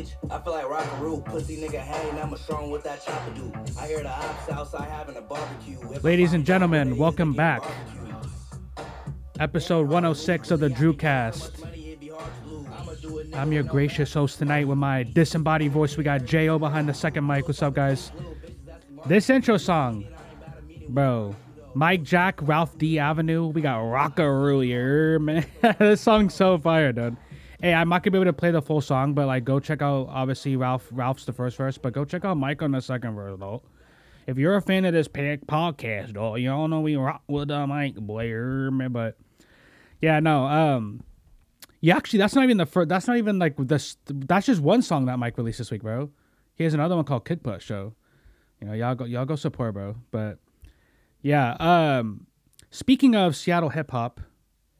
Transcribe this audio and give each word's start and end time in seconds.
bitch. 0.00 0.30
I 0.30 0.38
feel 0.40 0.52
like 0.52 0.68
rockaroo. 0.68 1.24
Pussy 1.24 1.56
nigga 1.56 1.78
hang, 1.78 2.18
I'm 2.18 2.32
a 2.32 2.38
strong 2.38 2.70
with 2.70 2.82
that 2.84 3.04
chopper 3.04 3.34
do. 3.34 3.52
I 3.78 3.86
hear 3.86 4.02
the 4.02 4.10
ops 4.10 4.48
outside 4.50 4.88
having 4.88 5.16
a 5.16 5.20
barbecue. 5.20 5.78
If 5.92 6.04
Ladies 6.04 6.32
and 6.32 6.44
gentlemen, 6.44 6.80
out 6.80 6.86
what 6.86 6.92
it 6.92 6.94
is, 6.94 7.00
welcome 7.00 7.32
back. 7.32 7.62
Episode 9.38 9.88
106 9.88 10.50
of 10.50 10.60
the 10.60 10.68
Drewcast. 10.68 11.60
Money, 11.60 11.90
it 11.90 12.00
be 12.00 12.08
hard 12.08 12.30
to 12.42 12.48
lose. 12.48 12.66
I'ma 12.66 12.92
do 13.00 13.18
it, 13.18 13.34
I'm 13.34 13.52
your 13.52 13.62
gracious 13.62 14.12
host 14.12 14.38
tonight 14.38 14.66
with 14.66 14.78
my 14.78 15.02
disembodied 15.02 15.72
voice. 15.72 15.96
We 15.96 16.04
got 16.04 16.24
Jo 16.24 16.58
behind 16.58 16.88
the 16.88 16.94
second 16.94 17.26
mic. 17.26 17.46
What's 17.46 17.62
up, 17.62 17.74
guys? 17.74 18.12
This 19.06 19.30
intro 19.30 19.56
song, 19.56 20.06
bro. 20.88 21.34
Mike 21.72 22.02
Jack, 22.02 22.40
Ralph 22.42 22.76
D 22.76 22.98
Avenue. 22.98 23.46
We 23.46 23.62
got 23.62 23.78
Rockaroo 23.78 24.60
here, 24.60 25.18
man. 25.20 25.46
this 25.78 26.00
song's 26.00 26.34
so 26.34 26.58
fire, 26.58 26.92
dude. 26.92 27.16
Hey, 27.62 27.74
I'm 27.74 27.90
not 27.90 28.02
gonna 28.02 28.12
be 28.12 28.18
able 28.18 28.24
to 28.24 28.32
play 28.32 28.50
the 28.50 28.62
full 28.62 28.80
song, 28.80 29.12
but 29.12 29.26
like, 29.26 29.44
go 29.44 29.60
check 29.60 29.82
out. 29.82 30.08
Obviously, 30.08 30.56
Ralph. 30.56 30.88
Ralph's 30.90 31.26
the 31.26 31.32
first 31.34 31.58
verse, 31.58 31.76
but 31.76 31.92
go 31.92 32.06
check 32.06 32.24
out 32.24 32.38
Mike 32.38 32.62
on 32.62 32.70
the 32.70 32.80
second 32.80 33.14
verse, 33.14 33.36
though. 33.38 33.62
If 34.26 34.38
you're 34.38 34.56
a 34.56 34.62
fan 34.62 34.86
of 34.86 34.94
this 34.94 35.08
podcast, 35.08 36.14
though, 36.14 36.36
you 36.36 36.50
all 36.50 36.68
know 36.68 36.80
we 36.80 36.96
rock 36.96 37.22
with 37.28 37.50
uh, 37.50 37.66
Mike 37.66 37.96
Blair. 37.96 38.70
But 38.70 39.18
yeah, 40.00 40.20
no, 40.20 40.46
um, 40.46 41.02
yeah, 41.82 41.98
actually, 41.98 42.20
that's 42.20 42.34
not 42.34 42.44
even 42.44 42.56
the 42.56 42.64
first. 42.64 42.88
That's 42.88 43.06
not 43.06 43.18
even 43.18 43.38
like 43.38 43.56
this. 43.58 43.98
That's 44.06 44.46
just 44.46 44.62
one 44.62 44.80
song 44.80 45.04
that 45.04 45.18
Mike 45.18 45.36
released 45.36 45.58
this 45.58 45.70
week, 45.70 45.82
bro. 45.82 46.10
He 46.54 46.64
has 46.64 46.72
another 46.72 46.96
one 46.96 47.04
called 47.04 47.26
Kick 47.26 47.42
Push. 47.42 47.66
So, 47.66 47.92
you 48.58 48.68
know, 48.68 48.72
y'all 48.72 48.94
go, 48.94 49.04
y'all 49.04 49.26
go 49.26 49.36
support, 49.36 49.74
bro. 49.74 49.96
But 50.10 50.38
yeah, 51.20 51.56
um, 51.60 52.26
speaking 52.70 53.14
of 53.14 53.36
Seattle 53.36 53.68
hip 53.68 53.90
hop 53.90 54.18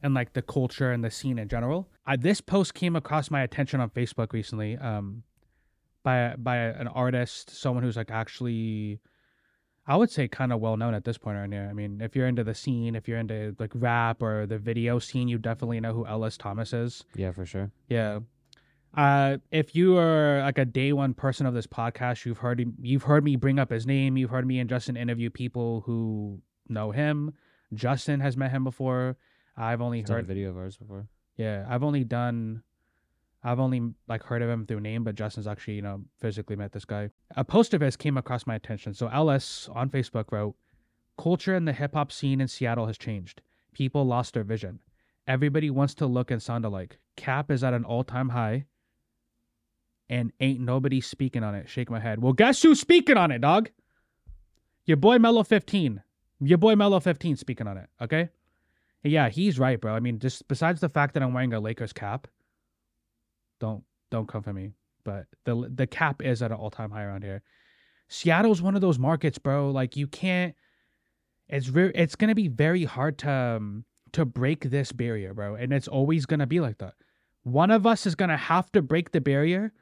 and 0.01 0.15
like 0.15 0.33
the 0.33 0.41
culture 0.41 0.91
and 0.91 1.03
the 1.03 1.11
scene 1.11 1.37
in 1.37 1.47
general, 1.47 1.90
I, 2.05 2.15
this 2.15 2.41
post 2.41 2.73
came 2.73 2.95
across 2.95 3.29
my 3.29 3.41
attention 3.41 3.79
on 3.79 3.89
Facebook 3.89 4.33
recently. 4.33 4.77
Um, 4.77 5.23
by 6.03 6.35
by 6.37 6.57
an 6.57 6.87
artist, 6.87 7.51
someone 7.51 7.83
who's 7.83 7.97
like 7.97 8.11
actually. 8.11 8.99
I 9.87 9.95
would 9.95 10.11
say 10.11 10.27
kind 10.27 10.53
of 10.53 10.59
well 10.61 10.77
known 10.77 10.93
at 10.93 11.05
this 11.05 11.17
point 11.17 11.37
around 11.37 11.53
here. 11.53 11.67
I 11.69 11.73
mean, 11.73 12.01
if 12.01 12.15
you're 12.15 12.27
into 12.27 12.43
the 12.43 12.53
scene, 12.53 12.95
if 12.95 13.07
you're 13.07 13.17
into 13.17 13.55
like 13.59 13.71
rap 13.73 14.21
or 14.21 14.45
the 14.45 14.59
video 14.59 14.99
scene, 14.99 15.27
you 15.27 15.39
definitely 15.39 15.79
know 15.79 15.91
who 15.91 16.05
Ellis 16.05 16.37
Thomas 16.37 16.71
is. 16.71 17.03
Yeah, 17.15 17.31
for 17.31 17.45
sure. 17.47 17.71
Yeah. 17.89 18.19
Uh, 18.95 19.37
if 19.51 19.75
you 19.75 19.97
are 19.97 20.41
like 20.41 20.59
a 20.59 20.65
day 20.65 20.93
one 20.93 21.13
person 21.15 21.45
of 21.47 21.55
this 21.55 21.65
podcast, 21.65 22.25
you've 22.25 22.37
heard 22.37 22.63
you've 22.81 23.03
heard 23.03 23.23
me 23.23 23.35
bring 23.35 23.57
up 23.57 23.71
his 23.71 23.87
name. 23.87 24.17
You've 24.17 24.29
heard 24.29 24.45
me 24.45 24.59
and 24.59 24.69
Justin 24.69 24.95
interview 24.97 25.29
people 25.31 25.81
who 25.85 26.41
know 26.69 26.91
him. 26.91 27.33
Justin 27.73 28.19
has 28.19 28.37
met 28.37 28.51
him 28.51 28.63
before. 28.63 29.17
I've 29.57 29.81
only 29.81 29.99
He's 29.99 30.07
done 30.07 30.17
a 30.17 30.19
heard. 30.19 30.27
video 30.27 30.49
of 30.51 30.57
ours 30.57 30.77
before. 30.77 31.07
Yeah, 31.37 31.65
I've 31.67 31.83
only 31.83 32.03
done. 32.03 32.63
I've 33.43 33.59
only 33.59 33.93
like 34.07 34.23
heard 34.23 34.41
of 34.41 34.49
him 34.49 34.65
through 34.65 34.81
name, 34.81 35.03
but 35.03 35.15
Justin's 35.15 35.47
actually 35.47 35.75
you 35.75 35.81
know 35.81 36.01
physically 36.19 36.55
met 36.55 36.71
this 36.71 36.85
guy. 36.85 37.09
A 37.35 37.43
post 37.43 37.73
of 37.73 37.81
his 37.81 37.95
came 37.95 38.17
across 38.17 38.45
my 38.45 38.55
attention. 38.55 38.93
So 38.93 39.07
Ellis 39.07 39.69
on 39.73 39.89
Facebook 39.89 40.31
wrote, 40.31 40.55
"Culture 41.17 41.55
in 41.55 41.65
the 41.65 41.73
hip 41.73 41.93
hop 41.93 42.11
scene 42.11 42.41
in 42.41 42.47
Seattle 42.47 42.87
has 42.87 42.97
changed. 42.97 43.41
People 43.73 44.05
lost 44.05 44.33
their 44.33 44.43
vision. 44.43 44.79
Everybody 45.27 45.69
wants 45.69 45.93
to 45.95 46.05
look 46.05 46.29
and 46.31 46.41
sound 46.41 46.65
alike. 46.65 46.99
Cap 47.15 47.49
is 47.51 47.63
at 47.63 47.73
an 47.73 47.85
all 47.85 48.03
time 48.03 48.29
high, 48.29 48.65
and 50.09 50.31
ain't 50.39 50.59
nobody 50.59 50.99
speaking 51.01 51.43
on 51.43 51.55
it. 51.55 51.69
Shake 51.69 51.89
my 51.89 51.99
head. 51.99 52.21
Well, 52.21 52.33
guess 52.33 52.61
who's 52.61 52.79
speaking 52.79 53.17
on 53.17 53.31
it, 53.31 53.39
dog? 53.39 53.69
Your 54.85 54.97
boy 54.97 55.19
Mellow 55.19 55.43
15. 55.43 56.03
Your 56.41 56.57
boy 56.57 56.75
Mellow 56.75 56.99
15 56.99 57.37
speaking 57.37 57.67
on 57.67 57.77
it. 57.77 57.89
Okay. 58.01 58.29
Yeah, 59.03 59.29
he's 59.29 59.57
right, 59.57 59.79
bro. 59.79 59.95
I 59.95 59.99
mean, 59.99 60.19
just 60.19 60.47
besides 60.47 60.79
the 60.79 60.89
fact 60.89 61.13
that 61.13 61.23
I'm 61.23 61.33
wearing 61.33 61.53
a 61.53 61.59
Lakers 61.59 61.93
cap, 61.93 62.27
don't 63.59 63.83
don't 64.11 64.27
come 64.27 64.43
for 64.43 64.53
me. 64.53 64.71
But 65.03 65.25
the 65.45 65.71
the 65.73 65.87
cap 65.87 66.21
is 66.21 66.41
at 66.41 66.51
an 66.51 66.57
all 66.57 66.69
time 66.69 66.91
high 66.91 67.03
around 67.03 67.23
here. 67.23 67.41
Seattle's 68.09 68.61
one 68.61 68.75
of 68.75 68.81
those 68.81 68.99
markets, 68.99 69.37
bro. 69.39 69.71
Like 69.71 69.95
you 69.95 70.07
can't. 70.07 70.55
It's 71.49 71.65
very. 71.67 71.91
It's 71.95 72.15
gonna 72.15 72.35
be 72.35 72.47
very 72.47 72.83
hard 72.83 73.17
to 73.19 73.31
um, 73.31 73.85
to 74.11 74.25
break 74.25 74.69
this 74.69 74.91
barrier, 74.91 75.33
bro. 75.33 75.55
And 75.55 75.73
it's 75.73 75.87
always 75.87 76.25
gonna 76.25 76.47
be 76.47 76.59
like 76.59 76.77
that. 76.77 76.93
One 77.43 77.71
of 77.71 77.87
us 77.87 78.05
is 78.05 78.13
gonna 78.13 78.37
have 78.37 78.71
to 78.73 78.83
break 78.83 79.11
the 79.11 79.21
barrier 79.21 79.73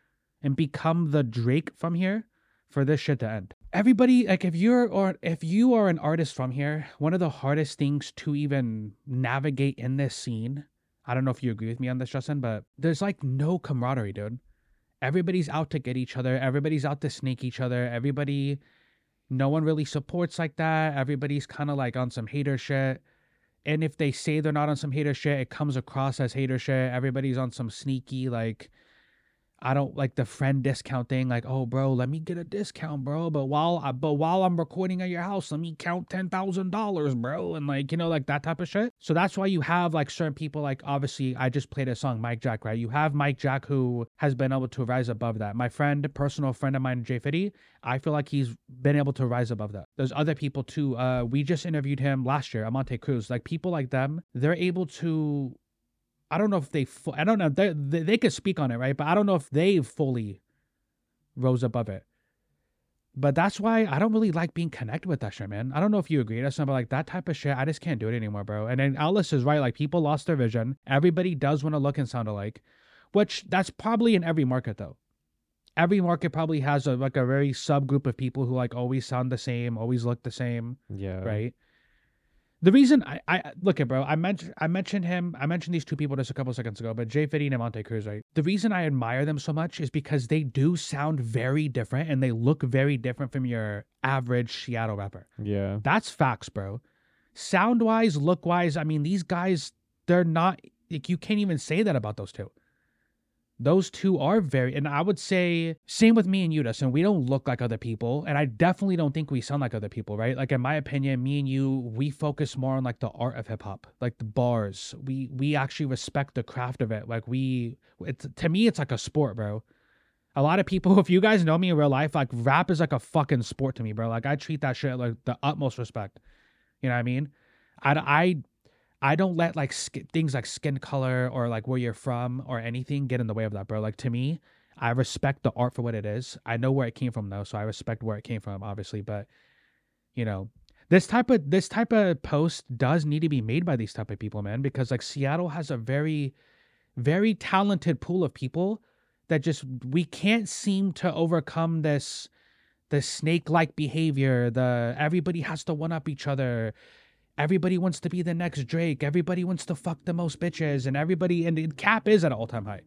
and 0.41 0.55
become 0.55 1.11
the 1.11 1.23
Drake 1.23 1.71
from 1.75 1.93
here 1.95 2.28
for 2.69 2.85
this 2.85 2.99
shit 2.99 3.19
to 3.19 3.29
end. 3.29 3.53
Everybody, 3.73 4.27
like 4.27 4.45
if 4.45 4.55
you're 4.55 4.87
or 4.87 5.15
if 5.21 5.43
you 5.43 5.73
are 5.73 5.89
an 5.89 5.99
artist 5.99 6.35
from 6.35 6.51
here, 6.51 6.87
one 6.97 7.13
of 7.13 7.19
the 7.19 7.29
hardest 7.29 7.77
things 7.77 8.11
to 8.13 8.35
even 8.35 8.93
navigate 9.05 9.75
in 9.77 9.97
this 9.97 10.15
scene. 10.15 10.65
I 11.05 11.13
don't 11.13 11.25
know 11.25 11.31
if 11.31 11.41
you 11.41 11.51
agree 11.51 11.69
with 11.69 11.79
me 11.79 11.89
on 11.89 11.97
this, 11.97 12.11
Justin, 12.11 12.39
but 12.39 12.63
there's 12.77 13.01
like 13.01 13.23
no 13.23 13.57
camaraderie, 13.57 14.13
dude. 14.13 14.39
Everybody's 15.01 15.49
out 15.49 15.69
to 15.71 15.79
get 15.79 15.97
each 15.97 16.17
other. 16.17 16.37
Everybody's 16.37 16.85
out 16.85 17.01
to 17.01 17.09
snake 17.09 17.43
each 17.43 17.59
other. 17.59 17.87
Everybody, 17.87 18.59
no 19.29 19.49
one 19.49 19.63
really 19.63 19.85
supports 19.85 20.37
like 20.37 20.55
that. 20.57 20.95
Everybody's 20.95 21.47
kind 21.47 21.71
of 21.71 21.77
like 21.77 21.95
on 21.95 22.11
some 22.11 22.27
hater 22.27 22.57
shit. 22.57 23.01
And 23.65 23.83
if 23.83 23.97
they 23.97 24.11
say 24.11 24.39
they're 24.39 24.51
not 24.51 24.69
on 24.69 24.75
some 24.75 24.91
hater 24.91 25.13
shit, 25.13 25.39
it 25.39 25.49
comes 25.49 25.75
across 25.75 26.19
as 26.19 26.33
hater 26.33 26.59
shit. 26.59 26.91
Everybody's 26.91 27.37
on 27.37 27.51
some 27.51 27.69
sneaky, 27.69 28.29
like, 28.29 28.69
I 29.61 29.73
don't 29.73 29.95
like 29.95 30.15
the 30.15 30.25
friend 30.25 30.63
discount 30.63 31.09
thing. 31.09 31.27
Like, 31.27 31.45
oh, 31.47 31.65
bro, 31.65 31.93
let 31.93 32.09
me 32.09 32.19
get 32.19 32.37
a 32.37 32.43
discount, 32.43 33.03
bro. 33.03 33.29
But 33.29 33.45
while 33.45 33.81
I, 33.83 33.91
but 33.91 34.13
while 34.13 34.43
I'm 34.43 34.57
recording 34.57 35.01
at 35.01 35.09
your 35.09 35.21
house, 35.21 35.51
let 35.51 35.59
me 35.59 35.75
count 35.77 36.09
ten 36.09 36.29
thousand 36.29 36.71
dollars, 36.71 37.15
bro. 37.15 37.55
And 37.55 37.67
like, 37.67 37.91
you 37.91 37.97
know, 37.97 38.07
like 38.07 38.27
that 38.27 38.43
type 38.43 38.59
of 38.59 38.69
shit. 38.69 38.93
So 38.99 39.13
that's 39.13 39.37
why 39.37 39.47
you 39.47 39.61
have 39.61 39.93
like 39.93 40.09
certain 40.09 40.33
people. 40.33 40.61
Like, 40.61 40.81
obviously, 40.85 41.35
I 41.35 41.49
just 41.49 41.69
played 41.69 41.87
a 41.87 41.95
song, 41.95 42.21
Mike 42.21 42.41
Jack, 42.41 42.65
right? 42.65 42.77
You 42.77 42.89
have 42.89 43.13
Mike 43.13 43.37
Jack 43.37 43.65
who 43.65 44.07
has 44.17 44.35
been 44.35 44.51
able 44.51 44.67
to 44.69 44.83
rise 44.83 45.09
above 45.09 45.39
that. 45.39 45.55
My 45.55 45.69
friend, 45.69 46.07
personal 46.13 46.53
friend 46.53 46.75
of 46.75 46.81
mine, 46.81 47.03
Jay 47.03 47.19
Fitty, 47.19 47.51
I 47.83 47.99
feel 47.99 48.13
like 48.13 48.29
he's 48.29 48.55
been 48.81 48.95
able 48.95 49.13
to 49.13 49.25
rise 49.25 49.51
above 49.51 49.73
that. 49.73 49.85
There's 49.97 50.13
other 50.13 50.35
people 50.35 50.63
too. 50.63 50.97
Uh, 50.97 51.23
we 51.23 51.43
just 51.43 51.65
interviewed 51.65 51.99
him 51.99 52.23
last 52.23 52.53
year, 52.53 52.65
Amante 52.65 52.97
Cruz. 52.97 53.29
Like 53.29 53.43
people 53.43 53.71
like 53.71 53.89
them, 53.89 54.21
they're 54.33 54.55
able 54.55 54.85
to 54.85 55.55
I 56.31 56.37
don't 56.37 56.49
know 56.49 56.57
if 56.57 56.69
they, 56.71 56.85
fu- 56.85 57.13
I 57.13 57.23
don't 57.23 57.39
know, 57.39 57.49
they, 57.49 57.73
they, 57.75 58.01
they 58.03 58.17
could 58.17 58.33
speak 58.33 58.59
on 58.59 58.71
it, 58.71 58.77
right? 58.77 58.95
But 58.95 59.07
I 59.07 59.15
don't 59.15 59.25
know 59.25 59.35
if 59.35 59.49
they 59.49 59.79
fully 59.79 60.41
rose 61.35 61.63
above 61.63 61.89
it. 61.89 62.03
But 63.15 63.35
that's 63.35 63.59
why 63.59 63.85
I 63.85 63.97
don't 63.99 64.13
really 64.13 64.31
like 64.31 64.53
being 64.53 64.69
connected 64.69 65.07
with 65.09 65.19
that 65.21 65.33
shit, 65.33 65.49
man. 65.49 65.71
I 65.73 65.79
don't 65.79 65.91
know 65.91 65.97
if 65.97 66.11
you 66.11 66.21
agree. 66.21 66.41
That's 66.41 66.57
not, 66.59 66.67
but 66.67 66.73
like 66.73 66.89
that 66.89 67.07
type 67.07 67.27
of 67.27 67.35
shit, 67.35 67.57
I 67.57 67.65
just 67.65 67.81
can't 67.81 67.99
do 67.99 68.07
it 68.07 68.15
anymore, 68.15 68.43
bro. 68.43 68.67
And 68.67 68.79
then 68.79 68.95
Ellis 68.95 69.33
is 69.33 69.43
right. 69.43 69.59
Like 69.59 69.73
people 69.75 70.01
lost 70.01 70.27
their 70.27 70.35
vision. 70.35 70.77
Everybody 70.87 71.35
does 71.35 71.63
want 71.63 71.73
to 71.73 71.79
look 71.79 71.97
and 71.97 72.07
sound 72.07 72.27
alike, 72.27 72.61
which 73.11 73.43
that's 73.49 73.71
probably 73.71 74.15
in 74.15 74.23
every 74.23 74.45
market 74.45 74.77
though. 74.77 74.95
Every 75.75 75.99
market 76.01 76.29
probably 76.31 76.59
has 76.61 76.87
a 76.87 76.95
like 76.95 77.17
a 77.17 77.25
very 77.25 77.51
subgroup 77.51 78.05
of 78.05 78.15
people 78.15 78.45
who 78.45 78.53
like 78.53 78.75
always 78.75 79.05
sound 79.05 79.31
the 79.31 79.37
same, 79.37 79.77
always 79.77 80.05
look 80.05 80.21
the 80.23 80.31
same 80.31 80.77
Yeah. 80.87 81.21
right? 81.23 81.53
The 82.61 82.71
reason 82.73 83.03
I, 83.03 83.19
I 83.27 83.51
look 83.61 83.79
at 83.79 83.87
bro, 83.87 84.03
I 84.03 84.15
mentioned 84.15 84.53
I 84.57 84.67
mentioned 84.67 85.05
him, 85.05 85.35
I 85.39 85.45
mentioned 85.45 85.73
these 85.73 85.85
two 85.85 85.95
people 85.95 86.17
just 86.17 86.29
a 86.29 86.33
couple 86.33 86.53
seconds 86.53 86.79
ago, 86.79 86.93
but 86.93 87.07
Jay 87.07 87.25
Fitty 87.25 87.47
and 87.47 87.57
Monte 87.57 87.83
Cruz, 87.83 88.05
right? 88.05 88.21
The 88.33 88.43
reason 88.43 88.73
I 88.73 88.85
admire 88.85 89.23
them 89.25 89.39
so 89.39 89.53
much 89.53 89.79
is 89.79 89.89
because 89.89 90.27
they 90.27 90.43
do 90.43 90.75
sound 90.75 91.21
very 91.21 91.69
different 91.69 92.09
and 92.09 92.21
they 92.21 92.31
look 92.31 92.63
very 92.63 92.97
different 92.97 93.31
from 93.31 93.45
your 93.45 93.85
average 94.03 94.65
Seattle 94.65 94.97
rapper. 94.97 95.27
Yeah. 95.41 95.79
That's 95.83 96.09
facts, 96.09 96.49
bro. 96.49 96.81
Sound 97.33 97.81
wise, 97.81 98.17
look 98.17 98.45
wise, 98.45 98.75
I 98.75 98.83
mean, 98.83 99.03
these 99.03 99.23
guys, 99.23 99.71
they're 100.07 100.25
not 100.25 100.59
like 100.91 101.07
you 101.07 101.17
can't 101.17 101.39
even 101.39 101.57
say 101.57 101.83
that 101.83 101.95
about 101.95 102.17
those 102.17 102.31
two. 102.31 102.51
Those 103.61 103.89
two 103.89 104.17
are 104.19 104.39
very, 104.39 104.73
and 104.73 104.87
I 104.87 105.01
would 105.01 105.19
say 105.19 105.75
same 105.85 106.15
with 106.15 106.25
me 106.25 106.45
and 106.45 106.53
you, 106.53 106.63
Justin. 106.63 106.93
We 106.93 107.01
don't 107.01 107.25
look 107.25 107.45
like 107.45 107.61
other 107.61 107.77
people, 107.77 108.23
and 108.25 108.37
I 108.37 108.45
definitely 108.45 108.95
don't 108.95 109.13
think 109.13 109.31
we 109.31 109.41
sound 109.41 109.59
like 109.59 109.73
other 109.73 109.89
people, 109.89 110.15
right? 110.15 110.37
Like 110.37 110.53
in 110.53 110.61
my 110.61 110.75
opinion, 110.75 111.21
me 111.21 111.39
and 111.39 111.49
you, 111.49 111.91
we 111.93 112.09
focus 112.09 112.55
more 112.55 112.77
on 112.77 112.85
like 112.85 112.99
the 113.01 113.09
art 113.09 113.35
of 113.35 113.47
hip 113.47 113.63
hop, 113.63 113.85
like 113.99 114.17
the 114.17 114.23
bars. 114.23 114.95
We 115.03 115.27
we 115.29 115.57
actually 115.57 115.87
respect 115.87 116.35
the 116.35 116.43
craft 116.43 116.81
of 116.81 116.91
it. 116.93 117.09
Like 117.09 117.27
we, 117.27 117.75
it's 118.05 118.25
to 118.37 118.47
me, 118.47 118.67
it's 118.67 118.79
like 118.79 118.93
a 118.93 118.97
sport, 118.97 119.35
bro. 119.35 119.61
A 120.37 120.41
lot 120.41 120.59
of 120.59 120.65
people, 120.65 120.97
if 121.01 121.09
you 121.09 121.19
guys 121.19 121.43
know 121.43 121.57
me 121.57 121.69
in 121.69 121.75
real 121.75 121.89
life, 121.89 122.15
like 122.15 122.29
rap 122.31 122.71
is 122.71 122.79
like 122.79 122.93
a 122.93 122.99
fucking 122.99 123.41
sport 123.41 123.75
to 123.75 123.83
me, 123.83 123.91
bro. 123.91 124.07
Like 124.07 124.25
I 124.25 124.37
treat 124.37 124.61
that 124.61 124.77
shit 124.77 124.97
like 124.97 125.15
the 125.25 125.37
utmost 125.43 125.77
respect. 125.77 126.21
You 126.81 126.87
know 126.87 126.95
what 126.95 126.99
I 126.99 127.03
mean? 127.03 127.29
I 127.81 127.91
I 127.91 128.35
I 129.01 129.15
don't 129.15 129.37
let 129.37 129.55
like 129.55 129.71
sk- 129.71 130.11
things 130.11 130.33
like 130.33 130.45
skin 130.45 130.77
color 130.77 131.29
or 131.31 131.47
like 131.47 131.67
where 131.67 131.77
you're 131.77 131.93
from 131.93 132.43
or 132.45 132.59
anything 132.59 133.07
get 133.07 133.21
in 133.21 133.27
the 133.27 133.33
way 133.33 133.45
of 133.45 133.53
that, 133.53 133.67
bro. 133.67 133.79
Like 133.79 133.97
to 133.97 134.09
me, 134.09 134.39
I 134.77 134.91
respect 134.91 135.43
the 135.43 135.51
art 135.55 135.73
for 135.73 135.81
what 135.81 135.95
it 135.95 136.05
is. 136.05 136.37
I 136.45 136.57
know 136.57 136.71
where 136.71 136.87
it 136.87 136.95
came 136.95 137.11
from 137.11 137.29
though, 137.29 137.43
so 137.43 137.57
I 137.57 137.63
respect 137.63 138.03
where 138.03 138.17
it 138.17 138.23
came 138.23 138.41
from, 138.41 138.63
obviously. 138.63 139.01
But 139.01 139.27
you 140.15 140.25
know, 140.25 140.49
this 140.89 141.07
type 141.07 141.29
of 141.29 141.49
this 141.49 141.69
type 141.69 141.93
of 141.93 142.21
post 142.21 142.65
does 142.77 143.05
need 143.05 143.21
to 143.21 143.29
be 143.29 143.41
made 143.41 143.65
by 143.65 143.75
these 143.75 143.93
type 143.93 144.11
of 144.11 144.19
people, 144.19 144.41
man, 144.41 144.61
because 144.61 144.91
like 144.91 145.01
Seattle 145.01 145.49
has 145.49 145.71
a 145.71 145.77
very, 145.77 146.33
very 146.97 147.33
talented 147.33 148.01
pool 148.01 148.23
of 148.23 148.33
people 148.33 148.81
that 149.29 149.41
just 149.41 149.63
we 149.85 150.03
can't 150.03 150.49
seem 150.49 150.91
to 150.93 151.13
overcome 151.13 151.83
this 151.83 152.27
the 152.89 153.01
snake 153.01 153.49
like 153.49 153.75
behavior 153.75 154.49
the 154.49 154.95
everybody 154.97 155.41
has 155.41 155.63
to 155.63 155.73
one 155.73 155.91
up 155.91 156.09
each 156.09 156.25
other 156.25 156.73
everybody 157.39 157.79
wants 157.79 157.99
to 158.01 158.09
be 158.09 158.21
the 158.21 158.35
next 158.35 158.65
drake 158.65 159.03
everybody 159.03 159.43
wants 159.43 159.65
to 159.65 159.75
fuck 159.75 159.99
the 160.05 160.13
most 160.13 160.39
bitches 160.39 160.87
and 160.87 160.97
everybody 160.97 161.47
and 161.47 161.57
the 161.57 161.67
cap 161.69 162.07
is 162.07 162.25
at 162.25 162.31
an 162.31 162.37
all-time 162.37 162.65
high 162.65 162.81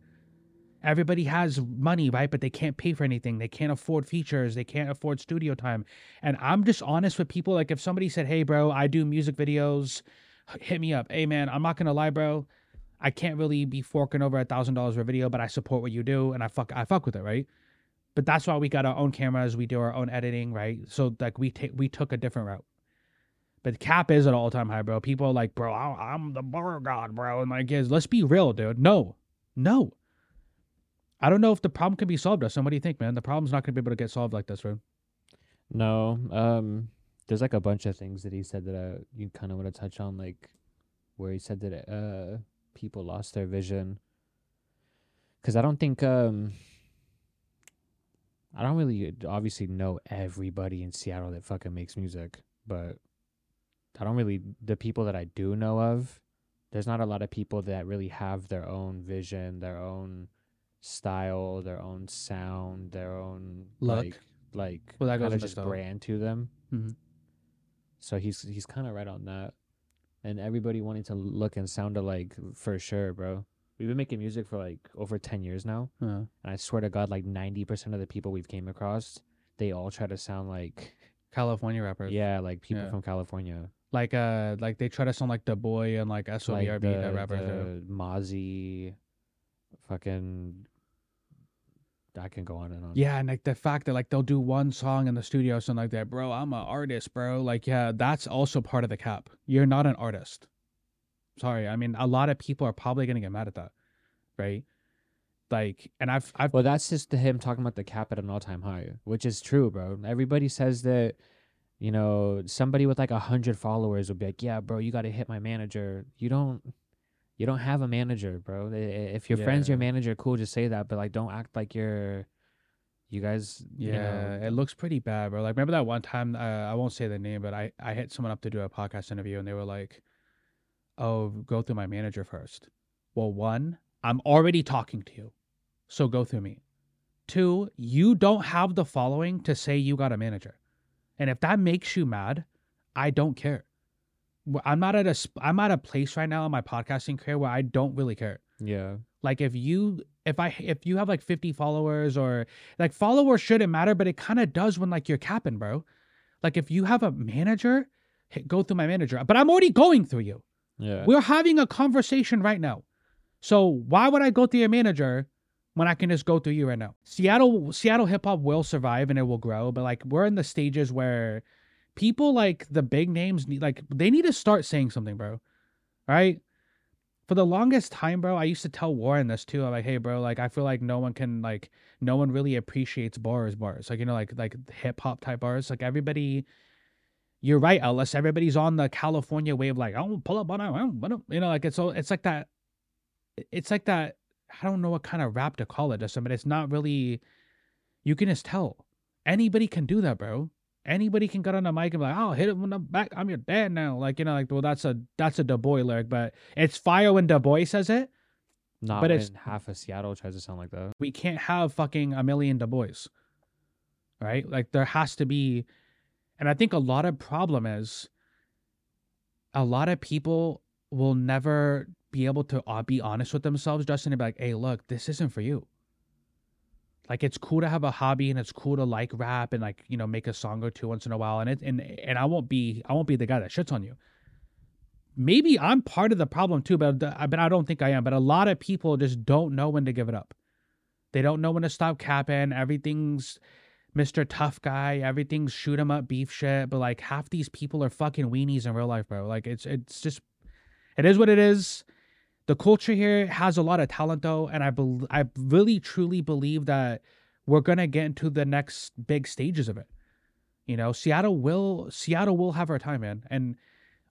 Everybody 0.85 1.25
has 1.25 1.61
money, 1.61 2.11
right? 2.11 2.31
But 2.31 2.41
they 2.41 2.51
can't 2.51 2.77
pay 2.77 2.93
for 2.93 3.05
anything. 3.05 3.39
They 3.39 3.49
can't 3.49 3.71
afford 3.71 4.07
features. 4.07 4.55
They 4.57 4.65
can't 4.65 4.91
afford 4.91 5.21
studio 5.21 5.55
time. 5.55 5.85
And 6.23 6.37
I'm 6.41 6.65
just 6.65 6.83
honest 6.83 7.19
with 7.19 7.29
people. 7.29 7.55
Like 7.55 7.71
if 7.71 7.81
somebody 7.81 8.09
said, 8.09 8.27
"Hey, 8.27 8.43
bro, 8.43 8.71
I 8.73 8.89
do 8.89 9.05
music 9.05 9.37
videos, 9.37 10.03
hit 10.61 10.81
me 10.81 10.93
up." 10.93 11.11
Hey, 11.11 11.27
man, 11.27 11.49
I'm 11.49 11.63
not 11.63 11.77
gonna 11.77 11.93
lie, 11.93 12.11
bro. 12.11 12.47
I 13.01 13.11
can't 13.11 13.37
really 13.37 13.65
be 13.65 13.83
forking 13.83 14.23
over 14.23 14.39
a 14.41 14.45
thousand 14.45 14.75
dollars 14.75 14.97
for 14.97 15.03
a 15.03 15.05
video, 15.05 15.29
but 15.29 15.41
I 15.41 15.47
support 15.49 15.83
what 15.83 15.93
you 15.93 16.03
do, 16.03 16.33
and 16.33 16.43
I 16.43 16.49
fuck, 16.49 16.73
I 16.75 16.85
fuck 16.85 17.07
with 17.07 17.17
it, 17.17 17.23
right? 17.23 17.47
But 18.15 18.27
that's 18.27 18.47
why 18.47 18.57
we 18.57 18.69
got 18.69 18.87
our 18.87 18.97
own 18.97 19.13
cameras. 19.13 19.57
We 19.57 19.67
do 19.67 19.81
our 19.81 19.95
own 19.95 20.11
editing, 20.11 20.53
right? 20.53 20.81
So 20.89 21.17
like 21.21 21.39
we 21.39 21.51
take, 21.51 21.73
we 21.77 21.89
took 21.89 22.13
a 22.13 22.17
different 22.17 22.49
route. 22.49 22.65
But 23.63 23.79
cap 23.79 24.11
is 24.11 24.27
at 24.27 24.35
all 24.35 24.51
time 24.51 24.69
high, 24.69 24.83
bro. 24.83 25.01
People 25.01 25.29
are 25.29 25.33
like, 25.33 25.55
bro, 25.55 25.73
I- 25.73 26.13
I'm 26.15 26.33
the 26.33 26.43
bar 26.43 26.81
god, 26.81 27.15
bro. 27.15 27.41
And 27.41 27.49
my 27.49 27.63
kids, 27.63 27.91
let's 27.91 28.07
be 28.07 28.23
real, 28.25 28.53
dude. 28.53 28.79
No, 28.79 29.17
no. 29.55 29.93
I 31.21 31.31
don't 31.31 31.41
know 31.41 31.53
if 31.53 31.63
the 31.63 31.69
problem 31.69 31.97
can 31.97 32.09
be 32.09 32.17
solved. 32.17 32.43
Or 32.43 32.49
so 32.49 32.61
what 32.63 32.71
do 32.71 32.77
you 32.77 32.81
think, 32.81 32.99
man? 33.01 33.15
The 33.15 33.23
problem's 33.23 33.53
not 33.53 33.63
gonna 33.65 33.75
be 33.75 33.81
able 33.81 33.93
to 33.93 33.97
get 33.97 34.11
solved 34.11 34.35
like 34.35 34.47
this, 34.47 34.63
bro. 34.63 34.81
No, 35.73 36.19
um, 36.33 36.89
there's 37.29 37.41
like 37.41 37.55
a 37.55 37.61
bunch 37.61 37.87
of 37.87 37.97
things 37.97 38.25
that 38.25 38.33
he 38.33 38.43
said 38.43 38.65
that 38.65 38.77
uh, 38.77 38.99
you 39.15 39.31
kind 39.31 39.53
of 39.53 39.59
want 39.59 39.73
to 39.73 39.81
touch 39.81 40.01
on, 40.01 40.17
like 40.17 40.51
where 41.17 41.33
he 41.33 41.39
said 41.39 41.61
that 41.61 41.89
uh 41.89 42.39
people 42.75 43.05
lost 43.05 43.35
their 43.35 43.47
vision. 43.47 43.99
Cause 45.45 45.57
I 45.57 45.63
don't 45.63 45.79
think 45.79 46.03
um 46.03 46.53
I 48.57 48.63
don't 48.63 48.77
really 48.77 49.15
obviously 49.27 49.67
know 49.67 49.99
everybody 50.11 50.83
in 50.83 50.93
Seattle 50.93 51.31
that 51.31 51.45
fucking 51.45 51.73
makes 51.73 51.97
music, 51.97 52.41
but 52.67 52.97
I 54.01 54.05
don't 54.05 54.17
really 54.17 54.41
the 54.65 54.77
people 54.77 55.05
that 55.05 55.17
I 55.17 55.25
do 55.25 55.55
know 55.57 55.79
of. 55.81 56.21
There's 56.73 56.87
not 56.87 57.01
a 57.01 57.07
lot 57.07 57.21
of 57.23 57.31
people 57.31 57.63
that 57.63 57.87
really 57.87 58.09
have 58.09 58.49
their 58.49 58.67
own 58.69 59.03
vision, 59.03 59.61
their 59.61 59.77
own 59.79 60.29
style, 60.81 61.63
their 61.63 61.81
own 61.81 62.09
sound, 62.09 62.93
their 62.93 63.17
own 63.17 63.67
Look. 63.81 63.97
like 64.05 64.21
like 64.55 64.95
Well, 64.99 65.09
that 65.09 65.19
goes 65.19 65.41
just 65.41 65.57
brand 65.57 66.03
to 66.03 66.19
them. 66.19 66.49
Mhm. 66.73 66.97
So 68.01 68.19
he's 68.19 68.43
he's 68.43 68.67
kind 68.67 68.87
of 68.87 68.95
right 68.95 69.07
on 69.07 69.25
that, 69.27 69.55
and 70.25 70.41
everybody 70.41 70.81
wanting 70.81 71.05
to 71.05 71.15
look 71.15 71.57
and 71.57 71.69
sound 71.71 71.97
alike 71.97 72.35
for 72.55 72.79
sure, 72.79 73.13
bro. 73.13 73.45
We've 73.79 73.89
been 73.89 73.97
making 73.97 74.19
music 74.19 74.47
for 74.49 74.59
like 74.59 74.81
over 74.97 75.19
ten 75.19 75.43
years 75.43 75.65
now, 75.65 75.91
Uh, 76.01 76.07
and 76.07 76.29
I 76.45 76.57
swear 76.57 76.81
to 76.81 76.89
God, 76.91 77.11
like 77.11 77.25
ninety 77.25 77.65
percent 77.65 77.95
of 77.95 78.01
the 78.01 78.07
people 78.07 78.33
we've 78.33 78.49
came 78.49 78.67
across, 78.69 79.21
they 79.59 79.73
all 79.73 79.91
try 79.91 80.07
to 80.07 80.17
sound 80.17 80.49
like 80.49 80.97
California 81.33 81.83
rappers. 81.83 82.13
yeah, 82.13 82.41
like 82.41 82.61
people 82.61 82.83
Yeah. 82.85 82.91
from 82.91 83.03
California, 83.03 83.71
Like 83.93 84.15
uh, 84.15 84.57
like 84.59 84.79
they 84.79 84.89
try 84.89 85.05
to 85.05 85.13
sound 85.13 85.29
like 85.29 85.45
the 85.45 85.57
boy 85.57 86.01
and 86.01 86.09
like 86.09 86.29
like 86.29 86.41
SOBRB 86.41 86.81
the, 86.81 86.89
that 86.89 87.15
rappers. 87.15 87.41
the 87.41 87.93
Mozzy, 87.93 88.95
fucking. 89.89 90.67
I 92.21 92.29
can 92.29 92.45
go 92.45 92.57
on 92.57 92.73
and 92.73 92.85
on. 92.85 92.93
Yeah, 92.95 93.17
and 93.19 93.29
like 93.29 93.45
the 93.45 93.55
fact 93.55 93.87
that 93.87 93.95
like 93.95 94.11
they'll 94.11 94.23
do 94.23 94.39
one 94.39 94.71
song 94.73 95.09
in 95.09 95.15
the 95.15 95.23
studio, 95.23 95.59
something 95.61 95.85
like 95.85 95.91
that, 95.93 96.11
bro. 96.11 96.31
I'm 96.31 96.53
an 96.53 96.59
artist, 96.59 97.13
bro. 97.15 97.43
Like, 97.43 97.67
yeah, 97.67 97.93
that's 97.95 98.27
also 98.27 98.61
part 98.61 98.85
of 98.85 98.91
the 98.91 98.99
cap. 98.99 99.31
You're 99.47 99.67
not 99.67 99.87
an 99.87 99.95
artist. 99.97 100.47
Sorry, 101.41 101.67
I 101.67 101.77
mean, 101.77 101.97
a 101.99 102.07
lot 102.07 102.29
of 102.29 102.39
people 102.39 102.67
are 102.67 102.73
probably 102.75 103.07
gonna 103.07 103.21
get 103.21 103.33
mad 103.33 103.49
at 103.49 103.55
that, 103.55 103.73
right? 104.39 104.65
Like, 105.51 105.93
and 106.01 106.11
I've, 106.11 106.33
I've, 106.35 106.53
Well, 106.53 106.63
that's 106.63 106.89
just 106.89 107.13
him 107.13 107.39
talking 107.39 107.63
about 107.63 107.75
the 107.77 107.85
cap 107.85 108.11
at 108.11 108.19
an 108.19 108.31
all 108.31 108.41
time 108.41 108.63
high, 108.63 108.93
which 109.05 109.27
is 109.27 109.41
true, 109.43 109.71
bro. 109.71 109.99
Everybody 110.05 110.49
says 110.49 110.83
that, 110.83 111.17
you 111.83 111.91
know, 111.91 112.43
somebody 112.47 112.87
with 112.87 112.97
like 113.01 113.11
a 113.11 113.19
hundred 113.19 113.59
followers 113.59 114.09
would 114.09 114.21
be 114.21 114.27
like, 114.27 114.41
"Yeah, 114.41 114.61
bro, 114.61 114.79
you 114.79 114.93
got 114.93 115.03
to 115.03 115.11
hit 115.11 115.29
my 115.29 115.41
manager." 115.41 116.07
You 116.17 116.29
don't, 116.29 116.63
you 117.37 117.45
don't 117.45 117.59
have 117.59 117.83
a 117.83 117.89
manager, 117.89 118.39
bro. 118.39 118.71
If 118.73 119.29
your 119.29 119.37
friend's 119.39 119.69
your 119.69 119.79
manager, 119.79 120.15
cool, 120.15 120.37
just 120.37 120.53
say 120.53 120.69
that. 120.69 120.87
But 120.87 120.97
like, 120.97 121.11
don't 121.11 121.33
act 121.33 121.57
like 121.57 121.75
you're, 121.75 122.29
you 123.11 123.21
guys, 123.21 123.65
you 123.77 123.95
yeah, 123.95 124.39
know, 124.39 124.47
it 124.47 124.53
looks 124.53 124.75
pretty 124.75 125.01
bad, 125.01 125.33
bro. 125.33 125.43
Like, 125.43 125.57
remember 125.57 125.73
that 125.73 125.85
one 125.85 126.03
time? 126.03 126.37
Uh, 126.37 126.39
I 126.71 126.75
won't 126.75 126.93
say 126.93 127.09
the 127.09 127.19
name, 127.19 127.43
but 127.43 127.53
I, 127.53 127.73
I 127.83 127.95
hit 127.95 128.13
someone 128.13 128.31
up 128.31 128.43
to 128.43 128.51
do 128.51 128.61
a 128.61 128.69
podcast 128.69 129.11
interview, 129.11 129.41
and 129.41 129.49
they 129.49 129.53
were 129.53 129.65
like, 129.65 130.03
"Oh, 130.99 131.31
go 131.31 131.63
through 131.63 131.75
my 131.75 131.89
manager 131.89 132.23
first. 132.23 132.69
Well, 133.17 133.33
one, 133.33 133.79
I'm 134.05 134.21
already 134.21 134.63
talking 134.63 135.03
to 135.03 135.13
you, 135.17 135.33
so 135.89 136.07
go 136.07 136.25
through 136.25 136.43
me. 136.43 136.63
Two, 137.27 137.71
you 137.77 138.15
don't 138.15 138.45
have 138.45 138.77
the 138.77 138.85
following 138.85 139.41
to 139.41 139.57
say 139.57 139.77
you 139.77 139.97
got 139.97 140.13
a 140.13 140.17
manager, 140.17 140.61
and 141.23 141.31
if 141.31 141.39
that 141.41 141.59
makes 141.59 141.97
you 141.97 142.05
mad, 142.05 142.45
I 142.97 143.11
don't 143.11 143.37
care. 143.37 143.65
I'm 144.65 144.81
not 144.81 144.97
at 144.97 145.07
a 145.07 145.15
I'm 145.41 145.61
at 145.61 145.71
a 145.71 145.79
place 145.79 146.17
right 146.17 146.29
now 146.29 146.45
in 146.47 146.51
my 146.51 146.61
podcasting 146.63 147.17
career 147.19 147.39
where 147.39 147.51
I 147.59 147.63
don't 147.63 147.95
really 147.95 148.17
care. 148.17 148.41
yeah, 148.59 148.97
Like 149.23 149.41
if 149.41 149.55
you 149.55 150.03
if 150.27 150.41
I 150.41 150.49
if 150.59 150.85
you 150.85 150.97
have 150.97 151.09
like 151.09 151.23
50 151.23 151.53
followers 151.53 152.17
or 152.17 152.47
like 152.79 152.93
followers 152.93 153.41
shouldn't 153.41 153.71
matter, 153.71 153.95
but 153.95 154.09
it 154.09 154.17
kind 154.17 154.41
of 154.41 154.53
does 154.53 154.79
when 154.81 154.91
like 154.91 155.09
you're 155.09 155.19
capping, 155.31 155.59
bro. 155.59 155.85
Like 156.43 156.57
if 156.57 156.71
you 156.73 156.85
have 156.85 157.05
a 157.05 157.13
manager, 157.13 157.87
hit, 158.29 158.49
go 158.49 158.63
through 158.65 158.79
my 158.79 158.89
manager. 158.89 159.23
But 159.25 159.37
I'm 159.37 159.49
already 159.49 159.71
going 159.71 160.05
through 160.05 160.27
you. 160.31 160.43
yeah, 160.79 161.05
We're 161.07 161.21
having 161.21 161.61
a 161.61 161.67
conversation 161.67 162.43
right 162.43 162.61
now. 162.61 162.83
So 163.41 163.67
why 163.67 164.09
would 164.09 164.23
I 164.23 164.31
go 164.31 164.47
through 164.47 164.61
your 164.61 164.69
manager 164.81 165.29
when 165.75 165.89
I 165.89 165.95
can 165.95 166.11
just 166.11 166.25
go 166.25 166.39
through 166.39 166.55
you 166.55 166.69
right 166.69 166.79
now? 166.79 166.95
Seattle 167.05 167.73
Seattle 167.73 168.07
hip 168.07 168.25
hop 168.25 168.41
will 168.41 168.63
survive 168.63 169.11
and 169.11 169.19
it 169.19 169.23
will 169.23 169.39
grow, 169.39 169.73
but 169.73 169.83
like 169.83 170.05
we're 170.05 170.27
in 170.27 170.35
the 170.35 170.45
stages 170.45 170.93
where 170.93 171.43
people 171.95 172.35
like 172.35 172.67
the 172.71 172.83
big 172.83 173.09
names 173.09 173.47
need 173.49 173.63
like 173.63 173.83
they 173.95 174.11
need 174.11 174.25
to 174.25 174.33
start 174.33 174.65
saying 174.65 174.91
something, 174.91 175.17
bro. 175.17 175.41
Right? 176.09 176.41
For 177.29 177.35
the 177.35 177.47
longest 177.47 177.93
time, 177.93 178.21
bro, 178.21 178.37
I 178.37 178.45
used 178.45 178.63
to 178.63 178.69
tell 178.69 178.95
Warren 178.95 179.29
this 179.29 179.45
too. 179.45 179.65
I'm 179.65 179.71
like, 179.71 179.85
hey, 179.85 179.97
bro, 179.97 180.21
like 180.21 180.39
I 180.39 180.49
feel 180.49 180.65
like 180.65 180.83
no 180.83 180.99
one 180.99 181.15
can 181.15 181.41
like 181.43 181.71
no 182.01 182.17
one 182.17 182.31
really 182.33 182.57
appreciates 182.57 183.17
bars, 183.17 183.55
bars. 183.55 183.89
Like, 183.89 184.01
you 184.01 184.05
know, 184.05 184.15
like 184.15 184.33
like 184.37 184.57
hip 184.71 185.01
hop 185.01 185.21
type 185.21 185.41
bars. 185.41 185.71
Like 185.71 185.83
everybody 185.83 186.45
you're 187.43 187.59
right, 187.59 187.83
Ellis. 187.83 188.15
Everybody's 188.15 188.57
on 188.57 188.77
the 188.77 188.89
California 188.89 189.55
wave, 189.55 189.77
like, 189.77 189.97
oh, 189.97 190.23
pull 190.25 190.39
up 190.39 190.51
on 190.51 190.61
it. 190.61 191.25
You 191.29 191.41
know, 191.41 191.49
like 191.49 191.65
it's 191.65 191.79
all 191.79 191.91
it's 191.91 192.11
like 192.11 192.23
that. 192.23 192.47
It's 193.51 193.71
like 193.71 193.85
that. 193.87 194.17
I 194.61 194.67
don't 194.67 194.83
know 194.83 194.91
what 194.91 195.03
kind 195.03 195.23
of 195.23 195.37
rap 195.37 195.57
to 195.57 195.67
call 195.67 195.93
it, 195.93 196.01
Justin, 196.01 196.23
but 196.23 196.33
it's 196.33 196.47
not 196.47 196.71
really. 196.71 197.21
You 198.05 198.17
can 198.17 198.29
just 198.29 198.45
tell. 198.45 198.85
Anybody 199.25 199.69
can 199.69 199.87
do 199.87 200.01
that, 200.01 200.19
bro. 200.19 200.51
Anybody 200.85 201.29
can 201.29 201.43
get 201.43 201.55
on 201.55 201.63
the 201.63 201.73
mic 201.73 201.95
and 201.95 202.01
be 202.01 202.07
like, 202.07 202.17
"I'll 202.17 202.33
hit 202.33 202.49
him 202.49 202.61
from 202.61 202.71
the 202.71 202.79
back. 202.79 203.09
I'm 203.17 203.29
your 203.29 203.39
dad 203.39 203.71
now." 203.71 203.97
Like 203.97 204.19
you 204.19 204.25
know, 204.25 204.33
like 204.33 204.51
well, 204.51 204.63
that's 204.63 204.85
a 204.85 204.99
that's 205.17 205.39
a 205.39 205.45
DaBoii 205.45 205.85
lyric, 205.85 206.09
but 206.09 206.35
it's 206.57 206.77
fire 206.77 207.13
when 207.13 207.29
DaBoii 207.29 207.67
says 207.69 207.89
it. 207.89 208.11
not 208.81 209.01
but 209.01 209.11
when 209.11 209.21
it's- 209.21 209.31
half 209.45 209.69
of 209.69 209.77
Seattle 209.77 210.17
tries 210.17 210.35
to 210.35 210.41
sound 210.41 210.59
like 210.59 210.71
that. 210.71 210.93
we 210.99 211.13
can't 211.13 211.39
have 211.39 211.73
fucking 211.73 212.15
a 212.15 212.23
million 212.25 212.59
DaBoii. 212.59 213.07
Right? 214.21 214.49
Like 214.49 214.73
there 214.73 214.85
has 214.85 215.15
to 215.17 215.27
be 215.27 215.67
and 216.39 216.49
I 216.49 216.55
think 216.55 216.73
a 216.73 216.79
lot 216.79 217.05
of 217.05 217.19
problem 217.21 217.67
is 217.67 218.09
a 219.55 219.65
lot 219.65 219.89
of 219.89 220.01
people 220.01 220.63
will 220.91 221.15
never 221.15 221.89
be 222.13 222.27
able 222.27 222.45
to 222.45 222.63
uh, 222.67 222.83
be 222.83 223.01
honest 223.01 223.33
with 223.33 223.43
themselves, 223.43 223.85
Justin, 223.85 224.13
and 224.13 224.19
be 224.19 224.27
like, 224.27 224.39
hey, 224.39 224.55
look, 224.55 224.87
this 224.87 225.09
isn't 225.09 225.31
for 225.31 225.41
you. 225.41 225.67
Like 227.09 227.25
it's 227.25 227.37
cool 227.37 227.61
to 227.61 227.69
have 227.69 227.83
a 227.85 227.91
hobby 227.91 228.31
and 228.31 228.39
it's 228.39 228.53
cool 228.53 228.77
to 228.77 228.85
like 228.85 229.11
rap 229.15 229.53
and 229.53 229.61
like, 229.61 229.85
you 229.89 229.97
know, 229.97 230.07
make 230.07 230.29
a 230.29 230.33
song 230.33 230.63
or 230.63 230.71
two 230.71 230.89
once 230.89 231.05
in 231.05 231.13
a 231.13 231.19
while. 231.19 231.41
And 231.41 231.51
it 231.51 231.61
and 231.63 231.81
and 231.81 232.17
I 232.19 232.27
won't 232.27 232.49
be 232.49 232.83
I 232.87 232.93
won't 232.93 233.09
be 233.09 233.17
the 233.17 233.27
guy 233.27 233.41
that 233.41 233.51
shits 233.51 233.73
on 233.73 233.83
you. 233.83 233.97
Maybe 235.17 235.59
I'm 235.59 235.83
part 235.83 236.13
of 236.13 236.19
the 236.19 236.27
problem 236.27 236.63
too, 236.63 236.79
but 236.79 237.01
but 237.01 237.39
I 237.39 237.49
don't 237.49 237.67
think 237.67 237.83
I 237.83 237.91
am. 237.91 238.05
But 238.05 238.13
a 238.13 238.19
lot 238.19 238.49
of 238.49 238.61
people 238.61 238.97
just 238.97 239.25
don't 239.25 239.55
know 239.57 239.69
when 239.69 239.85
to 239.87 239.93
give 239.93 240.09
it 240.09 240.15
up. 240.15 240.33
They 241.13 241.23
don't 241.23 241.41
know 241.41 241.51
when 241.51 241.65
to 241.65 241.69
stop 241.69 241.99
capping. 241.99 242.53
Everything's 242.53 243.39
Mr. 243.97 244.25
Tough 244.27 244.63
Guy. 244.63 244.99
Everything's 244.99 245.53
shoot 245.53 245.79
'em 245.79 245.91
up 245.91 246.09
beef 246.09 246.31
shit. 246.31 246.71
But 246.71 246.79
like 246.79 247.01
half 247.01 247.29
these 247.29 247.49
people 247.49 247.83
are 247.85 247.91
fucking 247.91 248.31
weenies 248.31 248.65
in 248.65 248.75
real 248.75 248.87
life, 248.87 249.09
bro. 249.09 249.27
Like 249.27 249.47
it's 249.47 249.67
it's 249.67 250.01
just 250.01 250.21
it 250.97 251.05
is 251.05 251.19
what 251.19 251.29
it 251.29 251.39
is. 251.39 251.85
The 252.47 252.57
culture 252.57 252.93
here 252.95 253.27
has 253.27 253.57
a 253.57 253.63
lot 253.63 253.81
of 253.81 253.89
talent 253.89 254.23
though, 254.23 254.49
and 254.49 254.65
I 254.65 254.71
bel 254.71 255.07
I 255.11 255.25
really 255.39 255.79
truly 255.79 256.21
believe 256.21 256.67
that 256.67 257.03
we're 257.47 257.61
gonna 257.61 257.87
get 257.87 258.05
into 258.05 258.31
the 258.31 258.45
next 258.45 258.93
big 259.07 259.27
stages 259.27 259.69
of 259.69 259.77
it. 259.77 259.87
You 260.67 260.77
know, 260.77 260.93
Seattle 260.93 261.39
will 261.39 261.89
Seattle 261.91 262.37
will 262.37 262.53
have 262.53 262.71
our 262.71 262.79
time, 262.79 263.03
man. 263.03 263.25
And 263.31 263.57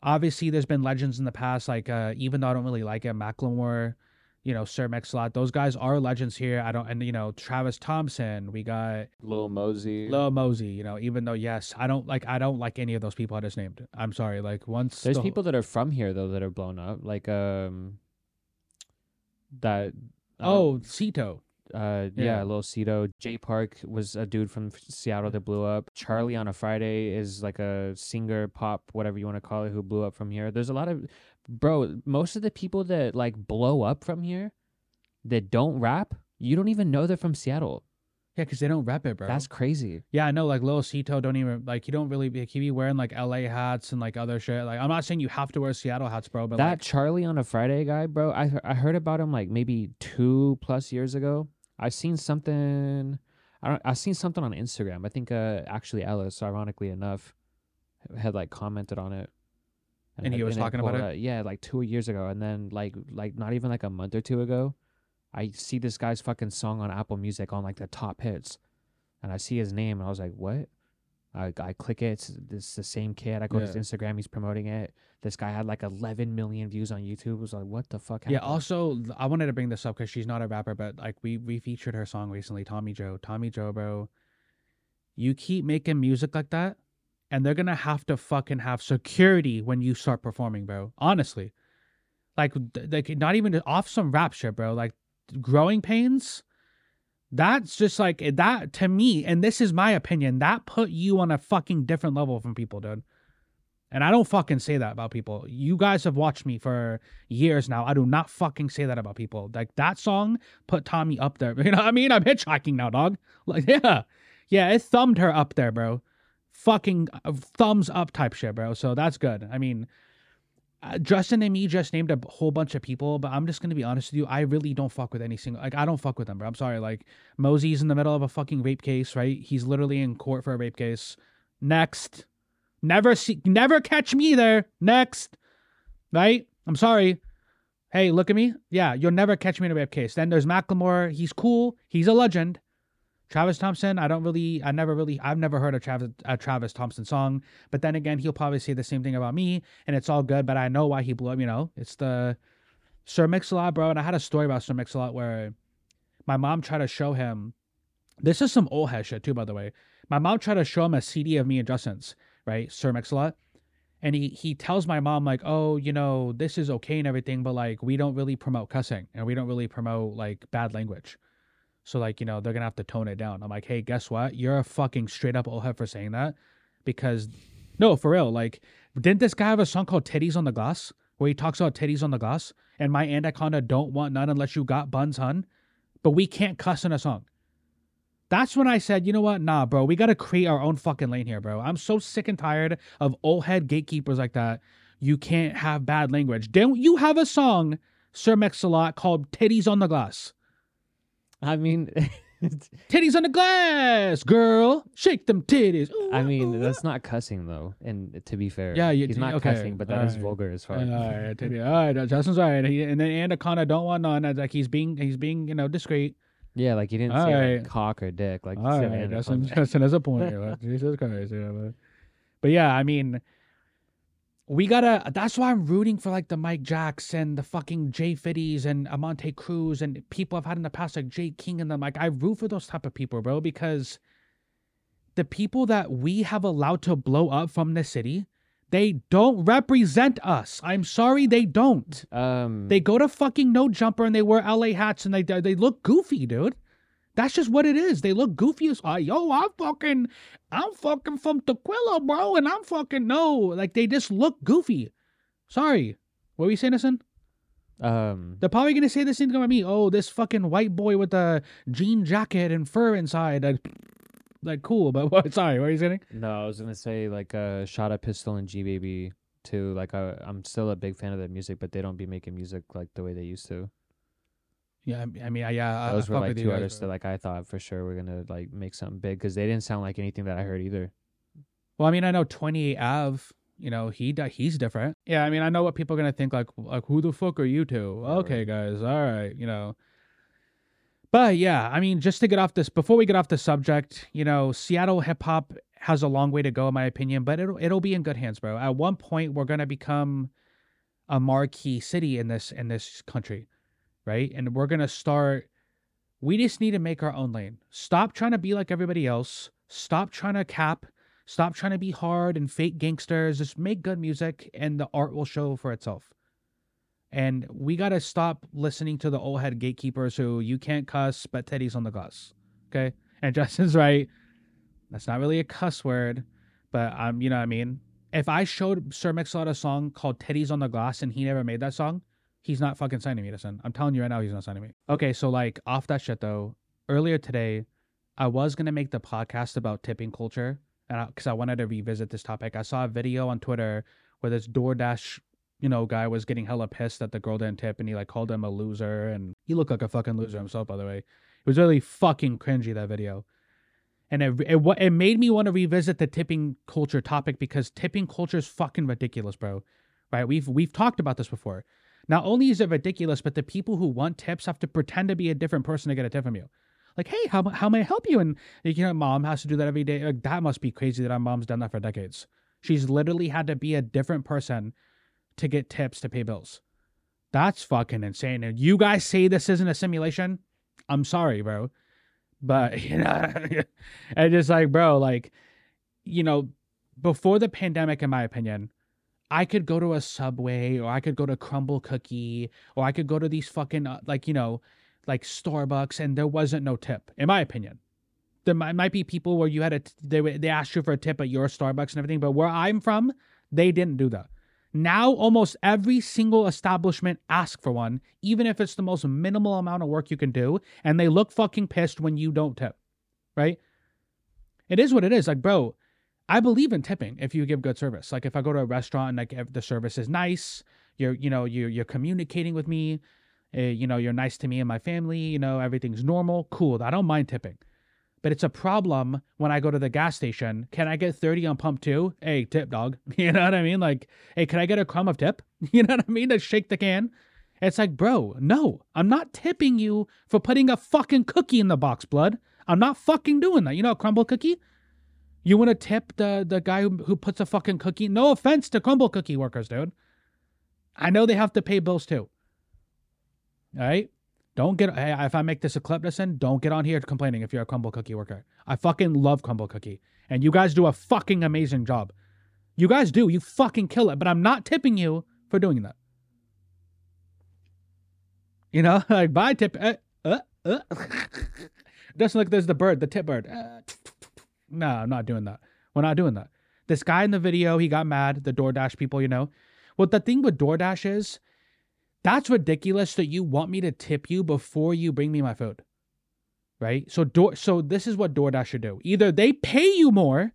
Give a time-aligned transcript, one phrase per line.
[0.02, 3.06] obviously, there's been legends in the past, like uh, even though I don't really like
[3.06, 3.96] it, Macklemore,
[4.44, 5.34] you know, Sir Mix-a-Lot.
[5.34, 6.62] Those guys are legends here.
[6.62, 8.52] I don't, and you know, Travis Thompson.
[8.52, 10.10] We got Lil Mosey.
[10.10, 10.68] Lil Mosey.
[10.68, 13.38] You know, even though yes, I don't like I don't like any of those people
[13.38, 13.86] I just named.
[13.94, 14.42] I'm sorry.
[14.42, 17.30] Like once There's the- people that are from here though that are blown up, like
[17.30, 18.00] um,
[19.60, 19.88] that.
[20.40, 21.42] um, Oh, Cito.
[21.74, 22.44] uh, yeah, yeah.
[22.44, 23.08] Lil Cito.
[23.20, 25.92] Jay Park was a dude from Seattle that blew up.
[25.94, 29.72] Charlie on a Friday is like a singer, pop, whatever you want to call it,
[29.72, 30.52] who blew up from here.
[30.52, 31.06] There's a lot of,
[31.48, 32.00] bro.
[32.06, 34.52] Most of the people that like blow up from here,
[35.26, 37.84] that don't rap, You don't even know they're from Seattle.
[38.38, 39.28] Yeah, because they don't rep it, bro.
[39.28, 40.04] That's crazy.
[40.12, 40.46] yeah, I know.
[40.48, 43.42] Like Lil Cito don't even like he don't really like, he be wearing like LA
[43.50, 44.64] hats and like other shit.
[44.64, 47.26] Like I'm not saying you have to wear Seattle hats, bro, but that like, Charlie
[47.26, 48.32] on a Friday guy, bro.
[48.32, 51.50] I I heard about him like maybe two plus years ago.
[51.78, 53.20] I've seen something.
[53.62, 53.82] I don't.
[53.84, 55.06] I seen something on Instagram.
[55.06, 57.36] I think uh actually Ellis, ironically enough,
[58.18, 59.30] had like commented on it.
[60.18, 61.02] And he had- was talking about it?
[61.02, 64.16] out- Yeah, like two years ago, and then like like not even like a month
[64.16, 64.74] or two ago,
[65.34, 68.58] I see this guy's fucking song on Apple Music on like the top hits,
[69.24, 70.68] and I see his name, and I was like, what?
[71.34, 72.12] I, I click it.
[72.14, 73.42] It's, it's the same kid.
[73.42, 74.18] I go to his Instagram.
[74.18, 74.94] He's promoting it.
[75.22, 77.38] This guy had like 11 million views on YouTube.
[77.38, 78.26] I was like, what the fuck?
[78.28, 78.40] yeah.
[78.40, 81.38] Also, I wanted to bring this up because she's not a rapper, but like we
[81.38, 83.18] we featured her song recently, Tommy Joe.
[83.22, 84.10] Tommy Joe, bro.
[85.16, 86.78] You keep making music like that,
[87.30, 90.92] and they're gonna have to fucking have security when you start performing, bro.
[90.98, 91.54] Honestly,
[92.36, 92.54] like
[92.90, 94.74] like not even off some rap shit, bro.
[94.74, 94.94] Like
[95.40, 96.44] growing pains.
[97.32, 100.40] That's just like that to me, and this is my opinion.
[100.40, 103.04] That put you on a fucking different level from people, dude.
[103.94, 105.46] And I don't fucking say that about people.
[105.50, 107.86] You guys have watched me for years now.
[107.86, 109.52] I do not fucking say that about people.
[109.54, 111.54] Like that song put Tommy up there.
[111.62, 112.12] You know what I mean?
[112.12, 113.18] I'm hitchhiking now, dog.
[113.46, 114.04] Like, yeah.
[114.48, 116.02] Yeah, it thumbed her up there, bro.
[116.52, 118.74] Fucking uh, thumbs up type shit, bro.
[118.74, 119.48] So that's good.
[119.52, 119.88] I mean,
[120.84, 123.76] uh, Justin and me just named a whole bunch of people, but I'm just gonna
[123.76, 124.26] be honest with you.
[124.26, 125.62] I really don't fuck with any single.
[125.62, 126.48] Like, I don't fuck with them, bro.
[126.48, 126.80] I'm sorry.
[126.80, 127.06] Like,
[127.38, 129.38] Mosey's in the middle of a fucking rape case, right?
[129.40, 131.18] He's literally in court for a rape case.
[131.62, 132.26] Next,
[132.82, 134.66] never see, never catch me there.
[134.80, 135.38] Next,
[136.12, 136.48] right?
[136.66, 137.22] I'm sorry.
[137.92, 138.54] Hey, look at me.
[138.70, 140.16] Yeah, you'll never catch me in a rape case.
[140.16, 141.12] Then there's Macklemore.
[141.12, 141.76] He's cool.
[141.90, 142.60] He's a legend.
[143.32, 146.74] Travis Thompson, I don't really, I never really, I've never heard a Travis, a Travis
[146.74, 147.42] Thompson song.
[147.72, 150.46] But then again, he'll probably say the same thing about me, and it's all good.
[150.46, 151.40] But I know why he blew up.
[151.40, 152.36] You know, it's the
[153.06, 153.90] Sir Mix-a-Lot, bro.
[153.90, 155.54] And I had a story about Sir Mix-a-Lot where
[156.28, 157.54] my mom tried to show him.
[158.20, 159.72] This is some old head shit too, by the way.
[160.10, 162.70] My mom tried to show him a CD of me and Justin's, right?
[162.70, 163.38] Sir Mix-a-Lot.
[164.02, 167.44] And he he tells my mom like, oh, you know, this is okay and everything,
[167.44, 171.18] but like we don't really promote cussing and we don't really promote like bad language.
[171.84, 173.44] So like, you know, they're gonna have to tone it down.
[173.44, 174.36] I'm like, hey, guess what?
[174.36, 176.36] You're a fucking straight up old head for saying that.
[176.86, 177.30] Because
[177.80, 178.62] no, for real, like,
[179.00, 180.94] didn't this guy have a song called Titties on the Glass?
[181.22, 182.52] Where he talks about titties on the glass?
[182.80, 185.46] And my anaconda don't want none unless you got buns, hun.
[186.02, 187.26] But we can't cuss in a song.
[188.30, 189.40] That's when I said, you know what?
[189.40, 191.60] Nah, bro, we gotta create our own fucking lane here, bro.
[191.60, 194.62] I'm so sick and tired of old head gatekeepers like that.
[195.00, 196.52] You can't have bad language.
[196.52, 197.78] Don't you have a song,
[198.14, 200.34] Sir Mix-a-Lot, called Titties on the Glass?
[201.42, 201.90] I mean,
[202.90, 204.84] Titties on the glass, girl.
[204.96, 205.92] Shake them titties.
[205.92, 206.60] Ooh, I mean ooh.
[206.60, 207.76] that's not cussing though.
[207.86, 210.22] And to be fair, Yeah, you- he's not okay, cussing, but that is alright.
[210.24, 210.78] vulgar as fuck.
[210.80, 212.66] all right, titty- all right, uh, Justin's all right.
[212.66, 214.24] He, and then Anaconda don't want none.
[214.36, 216.16] Like he's being, he's being, you know, discreet.
[216.56, 217.60] yeah, like he didn't say Alright.
[217.62, 218.44] like, cock or dick.
[218.46, 219.46] Like All Justin.
[219.56, 220.30] Justin has a point.
[220.30, 221.74] here, Jesus Christ, yeah, but,
[222.42, 223.22] but yeah, I mean,
[224.52, 225.10] we gotta.
[225.14, 228.86] That's why I'm rooting for like the Mike Jacks and the fucking Jay Fitties and
[228.90, 231.80] Amante Cruz and people I've had in the past like Jay King and them.
[231.80, 233.98] Like I root for those type of people, bro, because
[235.16, 238.26] the people that we have allowed to blow up from the city,
[238.72, 240.60] they don't represent us.
[240.66, 242.04] I'm sorry, they don't.
[242.12, 245.56] Um, They go to fucking no jumper and they wear LA hats and they they
[245.56, 246.56] look goofy, dude.
[247.16, 248.02] That's just what it is.
[248.02, 249.32] They look goofy as uh, yo.
[249.32, 250.08] I'm fucking,
[250.52, 253.36] I'm fucking from Tukwila, bro, and I'm fucking no.
[253.38, 254.90] Like they just look goofy.
[255.50, 255.98] Sorry,
[256.38, 257.00] what were you saying, Nissan?
[257.82, 259.64] um, They're probably gonna say the same thing about me.
[259.64, 263.44] Oh, this fucking white boy with a jean jacket and fur inside.
[263.44, 263.68] Like,
[264.44, 265.34] like cool, but what?
[265.34, 266.00] Sorry, what are you saying?
[266.14, 269.12] no, I was gonna say like uh, shot a pistol and G baby
[269.44, 269.74] too.
[269.74, 272.36] Like I, I'm still a big fan of their music, but they don't be making
[272.36, 273.70] music like the way they used to.
[274.84, 276.56] Yeah, I mean, I- yeah, I- Those I were fuck like with you two guys,
[276.58, 276.88] artists bro.
[276.88, 279.64] that like I thought for sure were gonna like make something big because they didn't
[279.64, 280.92] sound like anything that I heard either.
[281.78, 283.22] Well, I mean, I know 28 Ave.
[283.58, 284.98] You know, he di- he's different.
[285.06, 286.34] Yeah, I mean, I know what people are gonna think.
[286.34, 288.02] Like, like who the fuck are you two?
[288.04, 289.76] Yeah, Okay, guys, all right, you know.
[291.12, 294.08] But yeah, I mean, just to get off this, before we get off the subject,
[294.14, 297.40] you know, Seattle hip hop has a long way to go, in my opinion, but
[297.40, 298.58] it'll it'll be in good hands, bro.
[298.58, 300.30] At one point, we're gonna become
[301.10, 303.48] a marquee city in this in this country,
[304.06, 304.32] right?
[304.36, 305.50] And we're gonna start.
[306.22, 307.58] We just need to make our own lane.
[307.70, 309.50] Stop trying to be like everybody else.
[309.68, 310.86] Stop trying to cap.
[311.26, 313.38] Stop trying to be hard and fake gangsters.
[313.38, 316.12] Just make good music, and the art will show for itself.
[317.12, 321.46] And we gotta stop listening to the old head gatekeepers who you can't cuss, but
[321.46, 322.34] Titties on the glass.
[322.70, 324.08] Okay, and Justin's right.
[324.90, 326.24] That's not really a cuss word,
[326.72, 327.80] but um, you know what I mean.
[328.14, 331.44] If I showed Sir Mix-a-Lot a song called "Titties on the Glass" and he never
[331.44, 332.02] made that song,
[332.44, 333.62] He's not fucking signing me, listen.
[333.64, 334.70] I'm telling you right now, he's not signing me.
[334.90, 336.56] Okay, so like off that shit though,
[336.90, 337.66] earlier today,
[338.18, 342.10] I was gonna make the podcast about tipping culture, and because I, wanted to revisit
[342.10, 343.86] this topic, I saw a video on Twitter
[344.20, 345.20] where this DoorDash,
[345.60, 348.08] you know, guy was getting hella pissed that the girl didn't tip, and he like
[348.08, 350.98] called him a loser, and he looked like a fucking loser himself, by the way.
[350.98, 353.24] It was really fucking cringy that video,
[354.10, 358.08] and it it, it made me want to revisit the tipping culture topic because tipping
[358.08, 359.64] culture is fucking ridiculous, bro.
[360.12, 360.28] Right?
[360.28, 361.66] We've we've talked about this before.
[362.12, 365.16] Not only is it ridiculous, but the people who want tips have to pretend to
[365.16, 366.50] be a different person to get a tip from you.
[366.98, 368.20] Like, hey, how, how may I help you?
[368.20, 370.04] And you know, mom has to do that every day.
[370.04, 372.28] Like, that must be crazy that our mom's done that for decades.
[372.60, 374.74] She's literally had to be a different person
[375.38, 376.60] to get tips to pay bills.
[377.32, 378.44] That's fucking insane.
[378.44, 380.40] And you guys say this isn't a simulation?
[380.90, 381.72] I'm sorry, bro.
[382.42, 383.34] But, you know,
[384.18, 385.32] and just like, bro, like,
[386.04, 386.50] you know,
[387.02, 388.70] before the pandemic, in my opinion,
[389.32, 392.92] I could go to a Subway or I could go to Crumbl Cookie or I
[392.92, 394.62] could go to these fucking, uh, like, you know,
[395.08, 397.80] like Starbucks and there wasn't no tip, in my opinion.
[398.44, 400.98] There might, might be people where you had a, they, they asked you for a
[400.98, 403.14] tip at your Starbucks and everything, but where I'm from,
[403.52, 404.28] they didn't do that.
[404.74, 409.84] Now, almost every single establishment asks for one, even if it's the most minimal amount
[409.84, 412.76] of work you can do, and they look fucking pissed when you don't tip,
[413.36, 413.60] right?
[414.70, 415.28] It is what it is.
[415.28, 415.76] Like, bro,
[416.32, 418.14] I believe in tipping if you give good service.
[418.14, 420.64] Like, if I go to a restaurant and like if the service is nice,
[420.96, 423.02] you're, you know, you're you're communicating with me,
[423.56, 426.82] uh, you know, you're nice to me and my family, you know, everything's normal, cool.
[426.82, 427.58] I don't mind tipping.
[428.22, 430.68] But it's a problem when I go to the gas station.
[430.72, 432.14] Can I get 30 on pump two?
[432.22, 432.98] Hey, tip dog.
[433.18, 433.82] You know what I mean?
[433.82, 434.08] Like,
[434.38, 435.42] hey, can I get a crumb of tip?
[435.74, 436.30] You know what I mean?
[436.30, 437.12] To shake the can.
[437.62, 441.78] It's like, bro, no, I'm not tipping you for putting a fucking cookie in the
[441.78, 442.38] box, blood.
[442.70, 443.76] I'm not fucking doing that.
[443.76, 444.62] You know, a Crumbl cookie?
[445.44, 448.08] You want to tip the, the guy who, who puts a fucking cookie?
[448.08, 449.92] No offense to Crumbl cookie workers, dude.
[450.96, 452.30] I know they have to pay bills too.
[453.80, 454.10] All right?
[454.56, 457.42] Don't get hey, if I make this a clip, listen, don't get on here complaining
[457.42, 458.46] if you're a Crumbl cookie worker.
[458.68, 460.02] I fucking love Crumbl cookie.
[460.30, 462.12] And you guys do a fucking amazing job.
[462.76, 463.30] You guys do.
[463.30, 464.20] You fucking kill it.
[464.20, 465.96] But I'm not tipping you for doing that.
[468.72, 469.78] You know, like buy tip.
[469.80, 470.80] Uh, uh, uh.
[472.18, 473.48] Just like there's the bird, the tip bird.
[473.48, 473.82] Uh,
[474.72, 475.60] no, I'm not doing that.
[475.94, 476.50] We're not doing that.
[476.88, 478.44] This guy in the video, he got mad.
[478.44, 479.50] The DoorDash people, you know.
[479.98, 481.40] Well, the thing with DoorDash is,
[482.24, 485.84] that's ridiculous that you want me to tip you before you bring me my food.
[486.80, 487.10] Right?
[487.12, 489.00] So door so this is what DoorDash should do.
[489.04, 490.54] Either they pay you more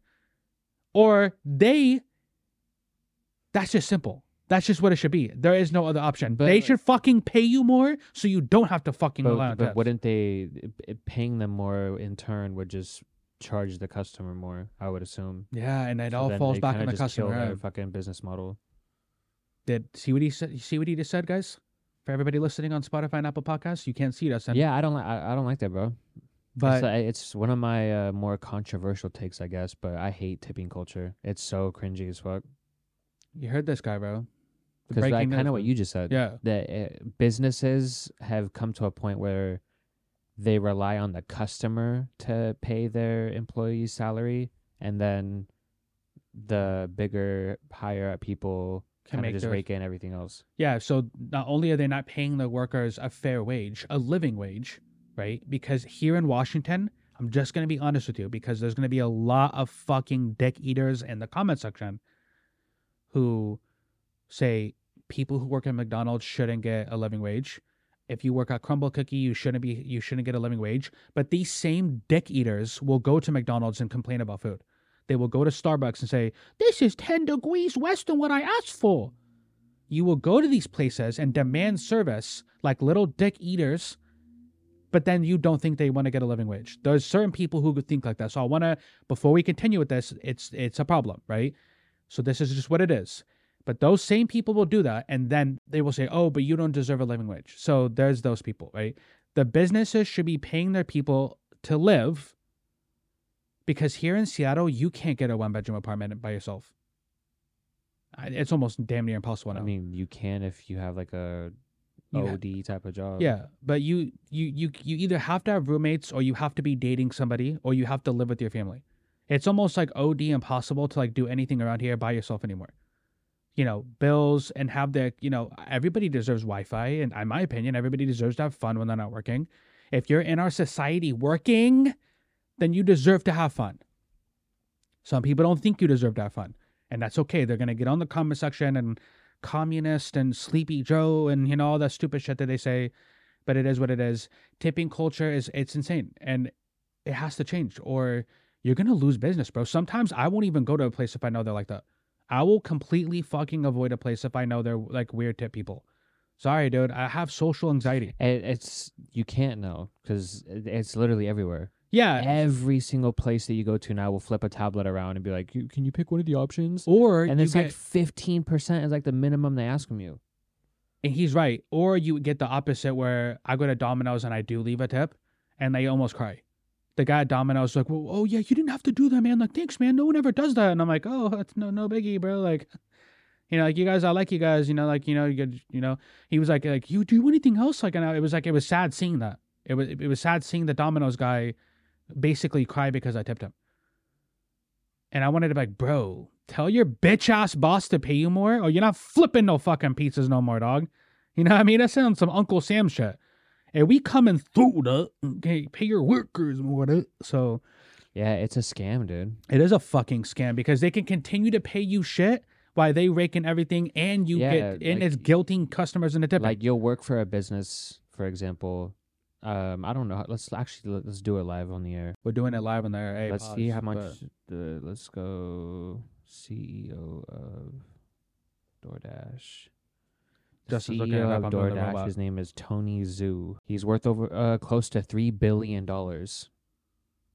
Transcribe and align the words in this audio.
or 0.93 1.35
they 1.45 2.01
that's 3.53 3.73
just 3.73 3.89
simple. 3.89 4.25
That's 4.49 4.67
just 4.67 4.81
what 4.83 4.93
it 4.93 4.97
should 4.97 5.11
be. 5.11 5.31
There 5.35 5.55
is 5.55 5.73
no 5.73 5.87
other 5.87 6.01
option. 6.01 6.35
But- 6.35 6.47
they 6.47 6.61
should 6.61 6.81
fucking 6.81 7.23
pay 7.23 7.41
you 7.41 7.65
more 7.65 7.97
so 8.13 8.29
you 8.29 8.41
don't 8.41 8.69
have 8.69 8.85
to 8.85 8.93
fucking 8.93 9.25
rely 9.25 9.37
But, 9.37 9.51
on 9.51 9.57
but 9.57 9.65
tips. 9.67 9.77
wouldn't 9.77 10.03
they 10.03 10.49
eh, 10.89 10.95
paying 11.05 11.39
them 11.39 11.51
more 11.51 11.99
in 11.99 12.17
turn 12.17 12.55
would 12.57 12.69
just 12.71 13.03
charge 13.41 13.79
the 13.79 13.89
customer 13.89 14.35
more? 14.35 14.69
I 14.81 14.89
would 14.89 15.03
assume. 15.03 15.47
Yeah, 15.53 15.87
and 15.87 16.01
it 16.01 16.13
So 16.13 16.19
all 16.19 16.39
falls 16.39 16.59
back 16.59 16.77
on 16.77 16.87
the 16.87 16.93
just 16.93 17.15
kill 17.17 17.27
customer. 17.29 17.47
their 17.47 17.57
fucking 17.57 17.91
business 17.91 18.23
model. 18.23 18.59
Did 19.67 19.89
see 19.95 20.13
what 20.13 20.23
he 20.23 20.31
said? 20.31 20.51
You 20.53 20.59
see 20.59 20.79
what 20.79 20.89
he 20.89 20.95
just 20.95 21.11
said, 21.11 21.27
guys? 21.27 21.59
For 22.05 22.13
everybody 22.13 22.39
listening 22.39 22.73
on 22.73 22.83
Spotify 22.83 23.15
and 23.15 23.27
Apple 23.27 23.43
Podcasts, 23.43 23.87
you 23.87 23.93
can't 23.95 24.15
see 24.15 24.33
us. 24.33 24.47
and- 24.49 24.57
Yeah, 24.57 24.75
I 24.75 24.81
don't 24.81 24.95
like. 24.95 25.05
I, 25.05 25.33
I 25.33 25.35
don't 25.35 25.45
like 25.45 25.59
that, 25.59 25.71
bro. 25.71 25.93
but 26.57 26.85
it's, 26.85 27.23
it's 27.23 27.35
one 27.35 27.51
of 27.51 27.59
my 27.59 28.09
uh, 28.09 28.13
more 28.13 28.39
controversial 28.39 29.11
takes, 29.11 29.41
I 29.41 29.49
guess. 29.49 29.75
But 29.75 29.97
I 29.97 30.11
hate 30.11 30.41
tipping 30.41 30.69
culture. 30.69 31.17
It's 31.25 31.43
so 31.43 31.73
cringy 31.73 32.09
as 32.09 32.21
fuck. 32.21 32.45
you 33.35 33.49
heard 33.49 33.67
this 33.67 33.81
guy, 33.81 33.99
bro. 33.99 34.25
Because 34.89 35.01
breaking 35.11 35.33
kind 35.33 35.49
of 35.49 35.53
what 35.53 35.65
you 35.65 35.75
just 35.75 35.91
said. 35.91 36.13
Yeah, 36.13 36.37
that 36.45 36.71
uh, 36.71 37.05
businesses 37.19 38.09
have 38.21 38.53
come 38.53 38.73
to 38.75 38.85
a 38.85 38.91
point 38.93 39.19
where 39.19 39.61
they 40.39 40.59
rely 40.59 40.99
on 40.99 41.13
the 41.13 41.23
customer 41.23 42.09
to 42.19 42.57
pay 42.61 42.89
their 42.89 43.29
employees' 43.29 43.93
salary, 43.93 44.51
and 44.81 45.01
then 45.01 45.47
the 46.35 46.91
bigger, 46.95 47.59
higher 47.73 48.11
up 48.11 48.21
people 48.21 48.85
Can 49.05 49.21
make 49.23 49.33
just 49.35 49.43
their- 49.45 49.53
rake 49.53 49.71
in 49.71 49.81
everything 49.83 50.13
else. 50.13 50.45
yeah. 50.59 50.79
So 50.79 51.09
not 51.31 51.47
only 51.49 51.71
are 51.71 51.77
they 51.77 51.87
not 51.87 52.07
paying 52.07 52.37
the 52.37 52.49
workers 52.49 52.99
a 52.99 53.09
fair 53.09 53.43
wage, 53.43 53.87
a 53.89 53.97
living 53.99 54.37
wage, 54.37 54.81
right? 55.17 55.43
Because 55.49 55.85
here 55.85 56.17
in 56.17 56.27
Washington, 56.29 56.91
I'm 57.19 57.31
just 57.31 57.55
gonna 57.55 57.67
be 57.67 57.79
honest 57.79 58.07
with 58.07 58.19
you, 58.19 58.29
because 58.29 58.61
there's 58.61 58.75
gonna 58.75 58.91
be 58.91 58.99
a 58.99 59.09
lot 59.09 59.55
of 59.55 59.71
fucking 59.71 60.35
dick 60.35 60.61
eaters 60.61 61.01
in 61.03 61.19
the 61.21 61.27
comment 61.27 61.59
section 61.59 62.01
who 63.13 63.59
say 64.29 64.75
people 65.09 65.39
who 65.39 65.47
work 65.47 65.67
at 65.67 65.75
McDonald's 65.75 66.25
shouldn't 66.25 66.63
get 66.63 66.89
a 66.93 66.97
living 66.99 67.21
wage. 67.23 67.61
If 68.09 68.25
you 68.25 68.33
work 68.33 68.51
at 68.51 68.63
Crumbl 68.63 68.93
Cookie, 68.93 69.17
you 69.17 69.35
shouldn't 69.35 69.63
be 69.63 69.75
you 69.75 70.01
shouldn't 70.01 70.27
get 70.27 70.35
a 70.35 70.39
living 70.39 70.61
wage. 70.61 70.93
But 71.15 71.31
these 71.31 71.53
same 71.53 72.03
dick 72.09 72.31
eaters 72.31 72.81
will 72.81 72.99
go 72.99 73.19
to 73.21 73.33
McDonald's 73.33 73.81
and 73.81 73.91
complain 73.91 74.21
about 74.21 74.43
food. 74.43 74.63
They 75.09 75.17
will 75.17 75.29
go 75.29 75.45
to 75.45 75.51
Starbucks 75.51 76.01
and 76.01 76.09
say, 76.09 76.33
"This 76.59 76.83
is 76.83 76.95
10 76.95 77.25
degrees 77.25 77.77
less 77.77 78.05
than 78.05 78.19
what 78.19 78.31
I 78.31 78.43
asked 78.43 78.79
for." 78.79 79.13
You 79.89 80.05
will 80.05 80.17
go 80.17 80.41
to 80.41 80.49
these 80.49 80.67
places 80.67 81.19
and 81.19 81.33
demand 81.33 81.81
service 81.81 82.43
like 82.63 82.83
little 82.83 83.07
dick 83.07 83.37
eaters, 83.39 83.97
but 84.91 85.05
then 85.05 85.23
you 85.23 85.39
don't 85.39 85.61
think 85.61 85.79
they 85.79 85.91
want 85.91 86.07
to 86.07 86.11
get 86.11 86.23
a 86.23 86.27
living 86.27 86.49
wage. 86.49 86.79
There's 86.83 87.05
certain 87.05 87.33
people 87.33 87.61
who 87.61 87.81
think 87.83 88.05
like 88.05 88.19
that. 88.19 88.33
So 88.33 88.41
I 88.41 88.45
want 88.45 88.63
to 88.63 88.77
before 89.09 89.33
we 89.33 89.43
continue 89.43 89.79
with 89.79 89.89
this, 89.89 90.13
it's 90.23 90.51
it's 90.53 90.81
a 90.81 90.85
problem, 90.85 91.23
right? 91.29 91.55
So 92.09 92.23
this 92.23 92.41
is 92.41 92.55
just 92.55 92.71
what 92.71 92.81
it 92.81 92.91
is. 92.91 93.25
But 93.67 93.81
those 93.81 94.01
same 94.03 94.27
people 94.29 94.55
will 94.55 94.65
do 94.65 94.83
that, 94.85 95.05
and 95.09 95.29
then 95.29 95.59
they 95.69 95.83
will 95.83 95.93
say, 95.93 96.07
"Oh, 96.11 96.31
but 96.31 96.43
you 96.45 96.57
don't 96.57 96.73
deserve 96.73 97.01
a 97.01 97.05
living 97.05 97.27
wage." 97.27 97.55
So 97.59 97.89
there's 97.89 98.23
those 98.23 98.41
people, 98.41 98.71
right? 98.73 98.97
The 99.35 99.45
businesses 99.45 100.07
should 100.09 100.25
be 100.25 100.39
paying 100.39 100.73
their 100.73 100.85
people 100.85 101.39
to 101.65 101.77
live, 101.77 102.35
because 103.67 103.97
here 103.97 104.17
in 104.17 104.25
Seattle, 104.25 104.69
you 104.71 104.89
can't 104.89 105.19
get 105.19 105.31
a 105.31 105.37
one 105.37 105.53
bedroom 105.53 105.77
apartment 105.77 106.23
by 106.23 106.31
yourself. 106.31 106.73
It's 108.19 108.53
almost 108.53 108.87
damn 108.87 109.05
near 109.05 109.17
impossible 109.17 109.53
now. 109.53 109.61
I 109.61 109.65
mean, 109.65 109.93
you 109.93 110.07
can 110.07 110.43
if 110.43 110.71
you 110.71 110.79
have 110.79 110.97
like 110.97 111.13
a 111.13 111.53
You 112.13 112.27
ha- 112.27 112.33
OD 112.35 112.63
type 112.65 112.85
of 112.87 112.95
job. 112.95 113.21
yeah, 113.21 113.47
but 113.63 113.83
you 113.83 114.13
you 114.31 114.47
you 114.47 114.71
you 114.83 114.97
either 114.97 115.19
have 115.19 115.45
to 115.45 115.51
have 115.51 115.69
roommates 115.69 116.13
or 116.13 116.23
you 116.23 116.35
have 116.35 116.55
to 116.55 116.63
be 116.63 116.75
dating 116.77 117.11
somebody 117.11 117.59
or 117.63 117.75
you 117.75 117.85
have 117.87 118.03
to 118.05 118.13
live 118.13 118.29
with 118.31 118.41
your 118.41 118.51
family. 118.51 118.85
It's 119.29 119.47
almost 119.47 119.77
like 119.77 119.91
OD 119.97 120.23
impossible 120.31 120.87
to 120.89 120.99
like 120.99 121.13
do 121.13 121.27
anything 121.27 121.61
around 121.61 121.81
here 121.83 121.97
by 121.97 122.13
yourself 122.13 122.45
anymore. 122.45 122.71
You 123.57 123.65
know, 123.65 123.87
bills 123.99 124.51
and 124.53 124.71
have 124.71 124.93
the 124.93 125.13
you 125.21 125.31
know 125.31 125.51
everybody 125.67 126.09
deserves 126.09 126.43
Wi-Fi, 126.43 126.89
and 126.89 127.13
in 127.13 127.29
my 127.29 127.41
opinion, 127.41 127.75
everybody 127.75 128.05
deserves 128.05 128.37
to 128.37 128.45
have 128.45 128.55
fun 128.55 128.79
when 128.79 128.87
they're 128.87 128.97
not 128.97 129.13
working. 129.13 129.49
If 129.91 130.11
you're 130.11 130.21
in 130.21 130.39
our 130.39 130.51
society 130.51 131.13
working, 131.13 131.95
then 132.59 132.73
you 132.73 132.83
deserve 132.83 133.25
to 133.25 133.33
have 133.33 133.53
fun. 133.53 133.79
Some 135.05 135.23
people 135.23 135.45
don't 135.45 135.61
think 135.61 135.81
you 135.81 135.89
deserve 135.89 136.15
to 136.17 136.23
have 136.23 136.35
fun, 136.35 136.55
and 136.91 137.01
that's 137.01 137.19
okay. 137.19 137.45
They're 137.45 137.57
gonna 137.57 137.75
get 137.75 137.89
on 137.89 137.99
the 137.99 138.07
comment 138.07 138.39
section 138.39 138.77
and 138.77 139.01
communist 139.43 140.17
and 140.17 140.37
sleepy 140.37 140.83
Joe 140.83 141.29
and 141.29 141.49
you 141.49 141.57
know 141.57 141.69
all 141.69 141.79
that 141.79 141.93
stupid 141.93 142.23
shit 142.23 142.39
that 142.39 142.47
they 142.47 142.57
say, 142.57 142.91
but 143.47 143.57
it 143.57 143.67
is 143.67 143.79
what 143.81 143.91
it 143.91 144.01
is. 144.01 144.29
Tipping 144.61 144.91
culture 144.91 145.33
is 145.33 145.51
it's 145.55 145.75
insane 145.75 146.13
and 146.21 146.51
it 147.05 147.15
has 147.15 147.37
to 147.37 147.45
change 147.45 147.79
or 147.83 148.27
you're 148.63 148.75
gonna 148.75 148.95
lose 148.95 149.17
business, 149.19 149.51
bro. 149.51 149.65
Sometimes 149.65 150.13
I 150.13 150.29
won't 150.29 150.47
even 150.47 150.65
go 150.65 150.77
to 150.77 150.85
a 150.85 150.91
place 150.91 151.15
if 151.15 151.23
I 151.25 151.29
know 151.29 151.43
they're 151.43 151.55
like 151.55 151.69
that. 151.69 151.85
I 152.29 152.43
will 152.43 152.61
completely 152.61 153.23
fucking 153.23 153.65
avoid 153.65 153.93
a 153.93 153.97
place 153.97 154.25
if 154.25 154.35
I 154.37 154.45
know 154.45 154.63
they're 154.63 154.77
like 154.79 155.13
weird 155.13 155.39
tip 155.39 155.53
people. 155.53 155.85
Sorry, 156.39 156.69
dude. 156.69 156.91
I 156.91 157.09
have 157.09 157.31
social 157.31 157.71
anxiety. 157.71 158.15
It, 158.21 158.45
it's 158.45 158.91
you 159.13 159.25
can't 159.25 159.61
know 159.61 159.91
because 160.03 160.45
it's 160.47 160.95
literally 160.97 161.29
everywhere. 161.29 161.71
Yeah. 161.93 162.21
Every 162.27 162.81
single 162.81 163.13
place 163.13 163.47
that 163.47 163.55
you 163.55 163.65
go 163.65 163.79
to 163.79 163.95
now 163.95 164.11
will 164.11 164.21
flip 164.21 164.45
a 164.45 164.49
tablet 164.49 164.87
around 164.87 165.17
and 165.17 165.25
be 165.25 165.31
like, 165.31 165.49
"Can 165.71 165.85
you 165.85 165.93
pick 165.93 166.11
one 166.11 166.21
of 166.21 166.27
the 166.27 166.35
options?" 166.35 166.85
Or 166.87 167.25
And 167.25 167.41
it's 167.41 167.55
like 167.55 167.71
fifteen 167.71 168.43
percent 168.45 168.85
is 168.85 168.91
like 168.93 169.05
the 169.05 169.13
minimum 169.13 169.55
they 169.55 169.65
ask 169.65 169.89
from 169.89 170.01
you. 170.01 170.21
and 171.05 171.13
he's 171.13 171.33
right. 171.33 171.63
Or 171.71 171.97
you 171.97 172.19
get 172.21 172.39
the 172.39 172.47
opposite 172.47 172.95
where 172.95 173.39
I 173.47 173.57
go 173.57 173.67
to 173.67 173.75
Domino's 173.77 174.25
and 174.25 174.35
I 174.35 174.43
do 174.43 174.61
leave 174.61 174.81
a 174.81 174.89
tip, 174.89 175.15
and 175.59 175.75
they 175.75 175.87
almost 175.87 176.17
cry. 176.17 176.43
The 176.97 177.05
guy 177.05 177.21
at 177.21 177.29
Domino's 177.29 177.77
like, 177.77 177.91
well, 177.91 178.07
oh 178.09 178.25
yeah, 178.25 178.39
you 178.39 178.57
didn't 178.57 178.69
have 178.69 178.83
to 178.85 178.93
do 178.93 179.09
that, 179.11 179.21
man. 179.21 179.39
Like, 179.39 179.55
thanks, 179.55 179.79
man. 179.79 179.97
No 179.97 180.07
one 180.07 180.17
ever 180.17 180.33
does 180.33 180.55
that. 180.55 180.73
And 180.73 180.81
I'm 180.81 180.89
like, 180.89 181.05
oh, 181.07 181.29
that's 181.29 181.57
no, 181.57 181.71
no 181.71 181.89
biggie, 181.89 182.21
bro. 182.21 182.41
Like, 182.41 182.69
you 183.51 183.59
know, 183.59 183.65
like 183.65 183.77
you 183.77 183.85
guys, 183.85 184.03
I 184.03 184.11
like 184.11 184.33
you 184.33 184.39
guys. 184.39 184.69
You 184.69 184.75
know, 184.75 184.87
like 184.87 185.07
you 185.07 185.15
know, 185.15 185.27
you, 185.27 185.61
you 185.71 185.81
know. 185.81 185.99
He 186.29 186.39
was 186.39 186.49
like, 186.49 186.65
like 186.65 186.91
you 186.91 187.05
do 187.05 187.29
anything 187.29 187.59
else? 187.59 187.83
Like, 187.83 187.95
and 187.95 188.05
I, 188.05 188.17
it 188.17 188.21
was 188.21 188.33
like 188.33 188.47
it 188.47 188.53
was 188.53 188.67
sad 188.67 188.95
seeing 188.95 189.19
that. 189.19 189.39
It 189.65 189.75
was 189.75 189.89
it 189.89 190.07
was 190.07 190.21
sad 190.21 190.43
seeing 190.43 190.67
the 190.67 190.75
Domino's 190.75 191.17
guy 191.17 191.55
basically 192.19 192.65
cry 192.65 192.91
because 192.91 193.15
I 193.17 193.23
tipped 193.23 193.43
him. 193.43 193.53
And 195.13 195.23
I 195.23 195.29
wanted 195.29 195.49
to 195.49 195.55
be 195.55 195.61
like, 195.61 195.79
bro, 195.79 196.31
tell 196.49 196.69
your 196.69 196.85
bitch 196.85 197.29
ass 197.29 197.55
boss 197.55 197.89
to 197.89 197.99
pay 197.99 198.15
you 198.15 198.31
more, 198.31 198.61
or 198.61 198.71
you're 198.71 198.81
not 198.81 198.97
flipping 198.97 199.47
no 199.47 199.59
fucking 199.59 199.95
pizzas 199.95 200.29
no 200.29 200.41
more, 200.43 200.59
dog. 200.59 200.89
You 201.35 201.45
know 201.45 201.51
what 201.51 201.61
I 201.61 201.65
mean? 201.65 201.81
That 201.81 201.91
sounds 201.91 202.19
some 202.19 202.31
Uncle 202.31 202.61
Sam 202.61 202.89
shit. 202.89 203.19
And 203.75 203.89
we 203.89 204.01
coming 204.01 204.39
through 204.39 204.83
that, 204.85 205.11
okay, 205.39 205.67
pay 205.71 205.85
your 205.85 206.03
workers 206.03 206.61
more. 206.61 206.87
So 207.23 207.61
Yeah, 208.15 208.35
it's 208.35 208.57
a 208.57 208.61
scam, 208.61 209.07
dude. 209.07 209.37
it 209.51 209.61
is 209.61 209.73
a 209.73 209.79
fucking 209.79 210.23
scam 210.23 210.55
because 210.57 210.81
they 210.81 210.91
can 210.91 211.05
continue 211.05 211.51
to 211.51 211.61
pay 211.61 211.81
you 211.81 212.03
shit 212.03 212.45
while 212.75 212.93
they 212.93 213.09
raking 213.09 213.45
everything 213.45 213.91
and 213.97 214.29
you 214.29 214.39
Yeah, 214.39 214.51
get 214.53 214.83
and 214.83 215.01
like- 215.01 215.03
it's 215.03 215.17
guilting 215.17 215.71
customers 215.71 216.15
into 216.15 216.29
tipping. 216.29 216.45
Like 216.45 216.63
you'll 216.63 216.81
work 216.81 217.03
for 217.03 217.21
a 217.21 217.27
business, 217.27 218.01
for 218.11 218.27
example. 218.27 218.95
Um, 219.43 219.85
I 219.85 219.93
don't 219.93 220.09
know. 220.09 220.25
Let's 220.29 220.53
actually 220.53 220.93
let- 220.95 221.05
let's 221.07 221.21
do 221.23 221.39
it 221.39 221.43
live 221.45 221.71
on 221.71 221.83
the 221.83 221.95
air. 221.95 222.15
We're 222.25 222.33
doing 222.33 222.55
it 222.55 222.61
live 222.63 222.85
on 222.85 222.93
there. 222.93 223.15
Hey, 223.15 223.31
let's 223.31 223.55
see 223.55 223.69
how 223.69 223.81
much. 223.83 223.97
but- 223.97 224.31
The 224.49 224.81
let's 224.83 225.09
go 225.09 226.03
CEO 226.27 227.25
of 227.29 227.75
DoorDash. 228.85 229.69
Justin's 230.69 230.99
looking 230.99 231.15
it 231.15 231.19
CEO 231.19 231.31
up, 231.31 231.39
of 231.39 231.45
I'm 231.45 231.51
doing 231.51 231.75
the 231.75 231.81
DoorDash. 231.81 231.87
robot. 231.87 232.07
His 232.07 232.17
name 232.17 232.39
is 232.39 232.53
Tony 232.53 233.03
Xu. 233.03 233.57
He's 233.65 233.85
worth 233.85 234.07
over 234.07 234.33
uh 234.33 234.59
close 234.59 234.89
to 234.91 235.03
three 235.03 235.31
billion 235.31 235.85
dollars, 235.85 236.51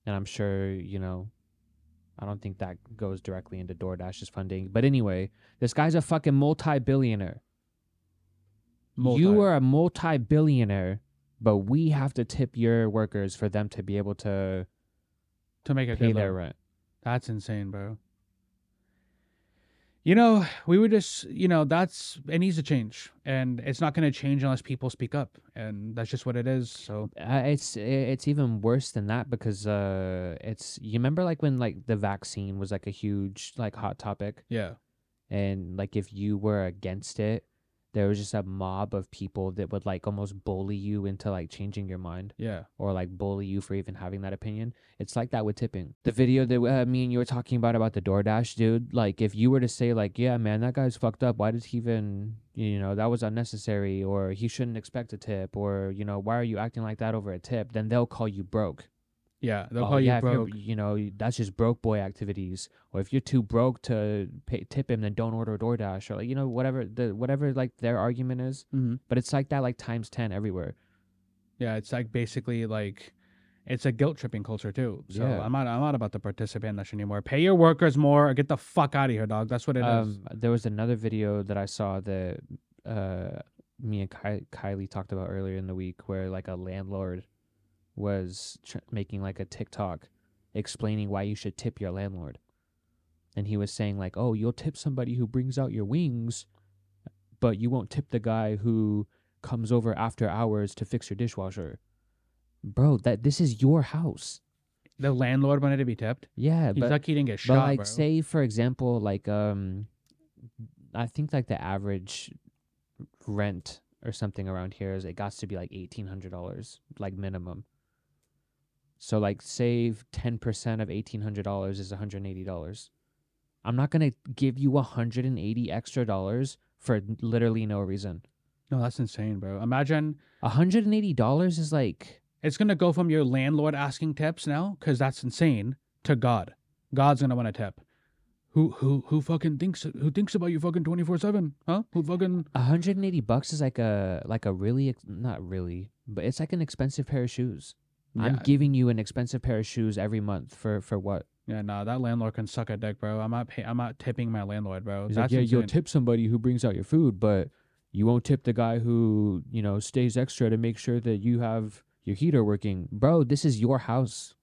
and 0.06 0.16
I'm 0.16 0.26
sure 0.26 0.72
you 0.72 1.00
know. 1.00 1.30
I 2.20 2.26
don't 2.26 2.42
think 2.42 2.60
that 2.60 2.78
goes 2.96 3.20
directly 3.20 3.60
into 3.60 3.74
DoorDash's 3.74 4.30
funding, 4.30 4.68
but 4.72 4.86
anyway, 4.86 5.32
this 5.60 5.74
guy's 5.74 5.96
a 5.96 6.02
fucking 6.02 6.36
multi-billionaire. 6.36 7.42
Multi. 8.96 9.22
You 9.22 9.42
are 9.42 9.56
a 9.56 9.62
multi-billionaire, 9.62 11.00
but 11.40 11.58
we 11.58 11.90
have 11.90 12.14
to 12.16 12.26
tip 12.26 12.56
your 12.56 12.90
workers 12.90 13.36
for 13.36 13.50
them 13.50 13.70
to 13.70 13.82
be 13.82 13.98
able 13.98 14.14
to 14.16 14.68
to 15.64 15.74
make 15.74 15.90
a 15.90 15.96
pay 15.96 16.08
good 16.08 16.18
their 16.18 16.26
living. 16.32 16.38
rent. 16.38 16.56
That's 17.02 17.28
insane, 17.30 17.72
bro. 17.72 17.98
You 20.04 20.16
know, 20.16 20.46
we 20.66 20.80
were 20.80 20.88
just, 20.88 21.26
you 21.26 21.48
know, 21.48 21.64
that's 21.64 22.20
it 22.28 22.40
needs 22.40 22.56
to 22.56 22.64
change, 22.64 23.12
and 23.24 23.60
it's 23.60 23.80
not 23.80 23.94
going 23.94 24.12
to 24.12 24.20
change 24.20 24.42
unless 24.42 24.62
people 24.64 24.90
speak 24.90 25.14
up, 25.14 25.38
and 25.56 25.96
that's 25.96 26.10
just 26.10 26.26
what 26.26 26.36
it 26.36 26.48
is. 26.48 26.72
So 26.72 27.12
Uh, 27.20 27.44
it's 27.46 27.78
it's 27.78 28.28
even 28.28 28.62
worse 28.62 28.92
than 28.92 29.06
that 29.08 29.30
because 29.30 29.68
uh, 29.68 30.38
it's 30.42 30.80
you 30.82 30.94
remember 30.94 31.24
like 31.24 31.44
when 31.44 31.60
like 31.60 31.86
the 31.86 31.96
vaccine 31.96 32.58
was 32.58 32.72
like 32.72 32.88
a 32.88 32.90
huge 32.90 33.54
like 33.58 33.76
hot 33.76 34.00
topic, 34.00 34.44
yeah, 34.50 34.74
and 35.30 35.78
like 35.78 35.96
if 35.96 36.12
you 36.12 36.36
were 36.36 36.66
against 36.66 37.20
it, 37.20 37.46
there 37.94 38.08
was 38.08 38.18
just 38.18 38.34
a 38.34 38.44
mob 38.44 38.94
of 38.94 39.10
people 39.12 39.52
that 39.52 39.72
would 39.72 39.86
like 39.86 40.08
almost 40.08 40.44
bully 40.44 40.76
you 40.76 41.06
into 41.06 41.30
like 41.30 41.50
changing 41.50 41.88
your 41.88 41.98
mind 41.98 42.34
yeah, 42.38 42.64
or 42.78 42.94
like 42.94 43.10
bully 43.10 43.46
you 43.46 43.62
for 43.62 43.76
even 43.76 43.96
having 43.96 44.22
that 44.22 44.34
opinion. 44.34 44.74
It's 45.00 45.16
like 45.16 45.32
that 45.32 45.46
with 45.46 45.56
tipping. 45.56 45.96
The 46.04 46.12
video 46.12 46.46
that 46.46 46.56
uh, 46.58 46.86
me 46.86 47.04
and 47.04 47.12
you 47.12 47.18
were 47.18 47.26
talking 47.26 47.58
about 47.58 47.76
about 47.76 47.94
the 47.94 48.02
DoorDash 48.02 48.56
dude, 48.56 48.94
like 48.94 49.22
if 49.22 49.34
you 49.34 49.50
were 49.50 49.60
to 49.60 49.68
say 49.68 49.94
like, 49.94 50.20
yeah, 50.20 50.38
man, 50.38 50.62
that 50.62 50.74
guy's 50.74 50.96
fucked 50.96 51.24
up. 51.24 51.38
Why 51.38 51.52
did 51.52 51.66
he 51.66 51.78
even, 51.78 52.36
you 52.54 52.80
know, 52.80 52.94
that 52.96 53.10
was 53.10 53.24
unnecessary, 53.24 54.04
or 54.04 54.32
he 54.32 54.48
shouldn't 54.48 54.78
expect 54.78 55.14
a 55.14 55.18
tip, 55.18 55.58
or 55.58 55.92
you 55.96 56.06
know, 56.06 56.20
why 56.20 56.38
are 56.38 56.44
you 56.44 56.58
acting 56.58 56.84
like 56.84 57.00
that 57.00 57.16
over 57.16 57.32
a 57.34 57.40
tip? 57.40 57.72
Then 57.72 57.90
they'll 57.90 58.06
call 58.06 58.28
you 58.28 58.44
broke. 58.44 58.86
Yeah. 59.42 59.68
They'll 59.72 59.84
Oh, 59.84 59.88
call 59.90 60.00
yeah, 60.00 60.16
you 60.18 60.22
broke. 60.22 60.50
You 60.56 60.76
know, 60.76 61.10
that's 61.18 61.38
just 61.38 61.58
broke 61.58 61.82
boy 61.82 62.00
activities. 62.00 62.70
Or 62.94 63.02
if 63.02 63.12
you're 63.12 63.20
too 63.22 63.42
broke 63.42 63.82
to 63.84 64.28
pay, 64.46 64.66
tip 64.70 64.90
him, 64.90 65.02
then 65.02 65.14
don't 65.14 65.34
order 65.34 65.58
DoorDash, 65.58 66.10
or 66.12 66.16
like 66.18 66.28
you 66.30 66.36
know, 66.36 66.48
whatever 66.48 66.86
the 66.86 67.14
whatever 67.16 67.52
like 67.54 67.72
their 67.78 67.98
argument 67.98 68.42
is. 68.42 68.66
hmm 68.72 68.96
But 69.10 69.18
it's 69.18 69.34
like 69.34 69.50
that 69.50 69.60
like 69.60 69.78
times 69.78 70.10
ten 70.10 70.32
everywhere. 70.32 70.76
Yeah, 71.58 71.76
it's 71.76 71.92
like 71.92 72.12
basically 72.12 72.66
like 72.66 73.14
it's 73.68 73.86
a 73.86 73.92
guilt 73.92 74.18
tripping 74.18 74.44
culture 74.44 74.72
too. 74.72 75.06
So 75.10 75.22
Yeah. 75.24 75.42
I'm 75.42 75.52
not, 75.52 75.68
I'm 75.68 75.82
not 75.82 75.94
about 75.96 76.12
to 76.14 76.20
participate 76.20 76.70
in 76.70 76.76
this 76.78 76.94
anymore. 76.94 77.22
Pay 77.22 77.42
your 77.42 77.54
workers 77.56 77.96
more, 77.98 78.30
or 78.30 78.34
get 78.34 78.48
the 78.48 78.58
fuck 78.58 78.96
out 78.96 79.10
of 79.12 79.16
here, 79.16 79.28
dog. 79.28 79.50
That's 79.50 79.68
what 79.68 79.78
it 79.78 79.82
is. 79.86 80.18
um, 80.18 80.26
there 80.34 80.50
was 80.52 80.66
another 80.66 80.96
video 80.96 81.44
that 81.44 81.58
I 81.58 81.66
saw 81.66 82.00
that 82.02 82.40
uh, 82.86 83.40
me 83.80 84.02
and 84.02 84.10
Ky- 84.10 84.46
Kylie 84.52 84.90
talked 84.90 85.12
about 85.12 85.30
earlier 85.30 85.58
in 85.58 85.68
the 85.68 85.76
week, 85.76 86.08
where 86.10 86.30
like 86.30 86.48
a 86.48 86.56
landlord 86.56 87.24
was 87.96 88.58
tr- 88.66 88.78
making 88.92 89.22
like 89.22 89.40
a 89.40 89.46
TikTok 89.46 90.08
explaining 90.54 91.10
why 91.10 91.22
you 91.24 91.36
should 91.36 91.58
tip 91.58 91.80
your 91.80 91.92
landlord, 91.92 92.40
and 93.36 93.48
he 93.48 93.58
was 93.58 93.72
saying 93.72 93.98
like, 93.98 94.18
"Oh, 94.18 94.34
you'll 94.34 94.54
tip 94.54 94.76
somebody 94.78 95.16
who 95.16 95.28
brings 95.28 95.58
out 95.58 95.72
your 95.72 95.86
wings, 95.86 96.46
but 97.40 97.58
you 97.60 97.70
won't 97.70 97.90
tip 97.90 98.10
the 98.10 98.20
guy 98.20 98.56
who 98.58 99.08
comes 99.42 99.72
over 99.72 99.98
after 99.98 100.30
hours 100.30 100.74
to 100.76 100.86
fix 100.86 101.10
your 101.10 101.16
dishwasher." 101.18 101.80
Bro, 102.64 102.98
that 103.00 103.24
this 103.24 103.42
is 103.42 103.62
your 103.62 103.82
house. 103.82 104.42
The 105.00 105.12
landlord 105.12 105.64
wanted 105.64 105.78
to 105.78 105.86
be 105.86 105.96
tipped. 105.96 106.28
Yeah, 106.36 106.74
He's 106.74 106.82
but 106.82 106.92
lucky 106.92 107.12
he 107.14 107.16
didn't 107.16 107.28
get 107.28 107.40
shot. 107.40 107.56
but 107.56 107.64
like 107.64 107.78
bro. 107.78 107.86
say 107.86 108.22
for 108.22 108.44
example 108.44 109.00
like 109.00 109.28
um 109.28 109.88
i 110.94 111.08
think 111.08 111.34
like 111.34 111.48
the 111.48 111.60
average 111.60 112.32
rent 113.26 113.82
or 114.06 114.12
something 114.12 114.48
around 114.48 114.76
here 114.76 114.94
is 114.94 115.06
it 115.06 115.14
got 115.14 115.32
to 115.32 115.48
be 115.48 115.56
like 115.56 115.72
$1800 115.72 116.80
like 117.00 117.14
minimum 117.16 117.64
so 119.04 119.18
like 119.18 119.42
save 119.42 120.06
10% 120.14 120.38
of 120.82 120.90
$1800 120.90 121.70
is 121.80 121.92
$180 121.92 122.90
i'm 123.66 123.76
not 123.76 123.90
going 123.90 124.12
to 124.12 124.18
give 124.36 124.58
you 124.58 124.72
180 124.72 125.72
extra 125.72 126.06
dollars 126.06 126.58
for 126.78 127.02
literally 127.22 127.66
no 127.66 127.80
reason 127.80 128.22
no, 128.72 128.82
that's 128.82 129.00
insane, 129.00 129.40
bro. 129.40 129.62
Imagine 129.62 130.18
$180 130.44 131.60
is 131.60 131.74
like 131.74 132.22
it's 132.42 132.58
gonna 132.58 132.74
go 132.74 132.94
from 132.94 133.10
your 133.10 133.24
landlord 133.24 133.76
asking 133.76 134.16
tips 134.16 134.48
now, 134.48 134.78
because 134.80 134.98
that's 134.98 135.24
insane, 135.24 135.76
to 136.06 136.16
God. 136.16 136.56
God's 136.94 137.22
gonna 137.22 137.36
want 137.36 137.50
a 137.50 137.52
tip. 137.52 137.82
Who 138.52 138.72
who 138.72 139.04
who 139.08 139.22
fucking 139.22 139.58
thinks 139.58 139.84
who 139.84 140.10
thinks 140.10 140.36
about 140.36 140.48
you 140.48 140.60
fucking 140.60 140.86
twenty 140.86 141.04
four 141.04 141.18
seven? 141.18 141.54
Huh? 141.68 141.84
Who 141.94 142.02
fucking 142.02 142.48
180 142.54 143.22
bucks 143.22 143.54
is 143.54 143.62
like 143.62 143.78
a 143.78 144.24
like 144.26 144.46
a 144.46 144.54
really 144.54 144.96
not 145.06 145.46
really 145.48 145.92
but 146.08 146.26
it's 146.26 146.40
like 146.40 146.52
an 146.52 146.62
expensive 146.62 147.08
pair 147.08 147.24
of 147.24 147.30
shoes 147.30 147.76
i'm 148.20 148.40
giving 148.44 148.74
you 148.74 148.90
an 148.90 149.00
expensive 149.00 149.42
pair 149.42 149.60
of 149.60 149.66
shoes 149.66 149.98
every 149.98 150.20
month 150.20 150.56
for 150.56 150.82
for 150.82 150.98
what 151.00 151.26
Yeah, 151.48 151.62
nah, 151.62 151.84
that 151.84 152.02
landlord 152.02 152.34
can 152.36 152.48
suck 152.48 152.70
a 152.70 152.78
dick, 152.78 153.00
bro. 153.00 153.20
I'm 153.20 153.32
not 153.32 153.48
pay- 153.48 153.64
I'm 153.64 153.78
not 153.78 154.00
tipping 154.00 154.32
my 154.32 154.44
landlord, 154.44 154.84
bro. 154.86 155.08
He's 155.08 155.16
that's 155.16 155.32
like, 155.34 155.42
yeah, 155.42 155.46
you'll 155.46 155.68
tip 155.68 155.90
somebody 155.90 156.28
who 156.28 156.38
brings 156.40 156.64
out 156.64 156.76
your 156.76 156.84
food, 156.84 157.20
but 157.20 157.50
you 157.92 158.06
won't 158.06 158.24
tip 158.24 158.44
the 158.44 158.54
guy 158.54 158.80
who, 158.80 159.44
you 159.52 159.62
know, 159.62 159.80
stays 159.80 160.16
extra 160.16 160.50
to 160.50 160.58
make 160.58 160.78
sure 160.78 161.00
that 161.02 161.18
you 161.18 161.40
have 161.42 161.84
your 162.06 162.16
heater 162.16 162.44
working. 162.44 162.88
Bro, 162.92 163.26
this 163.26 163.44
is 163.44 163.60
your 163.60 163.80
house. 163.80 164.36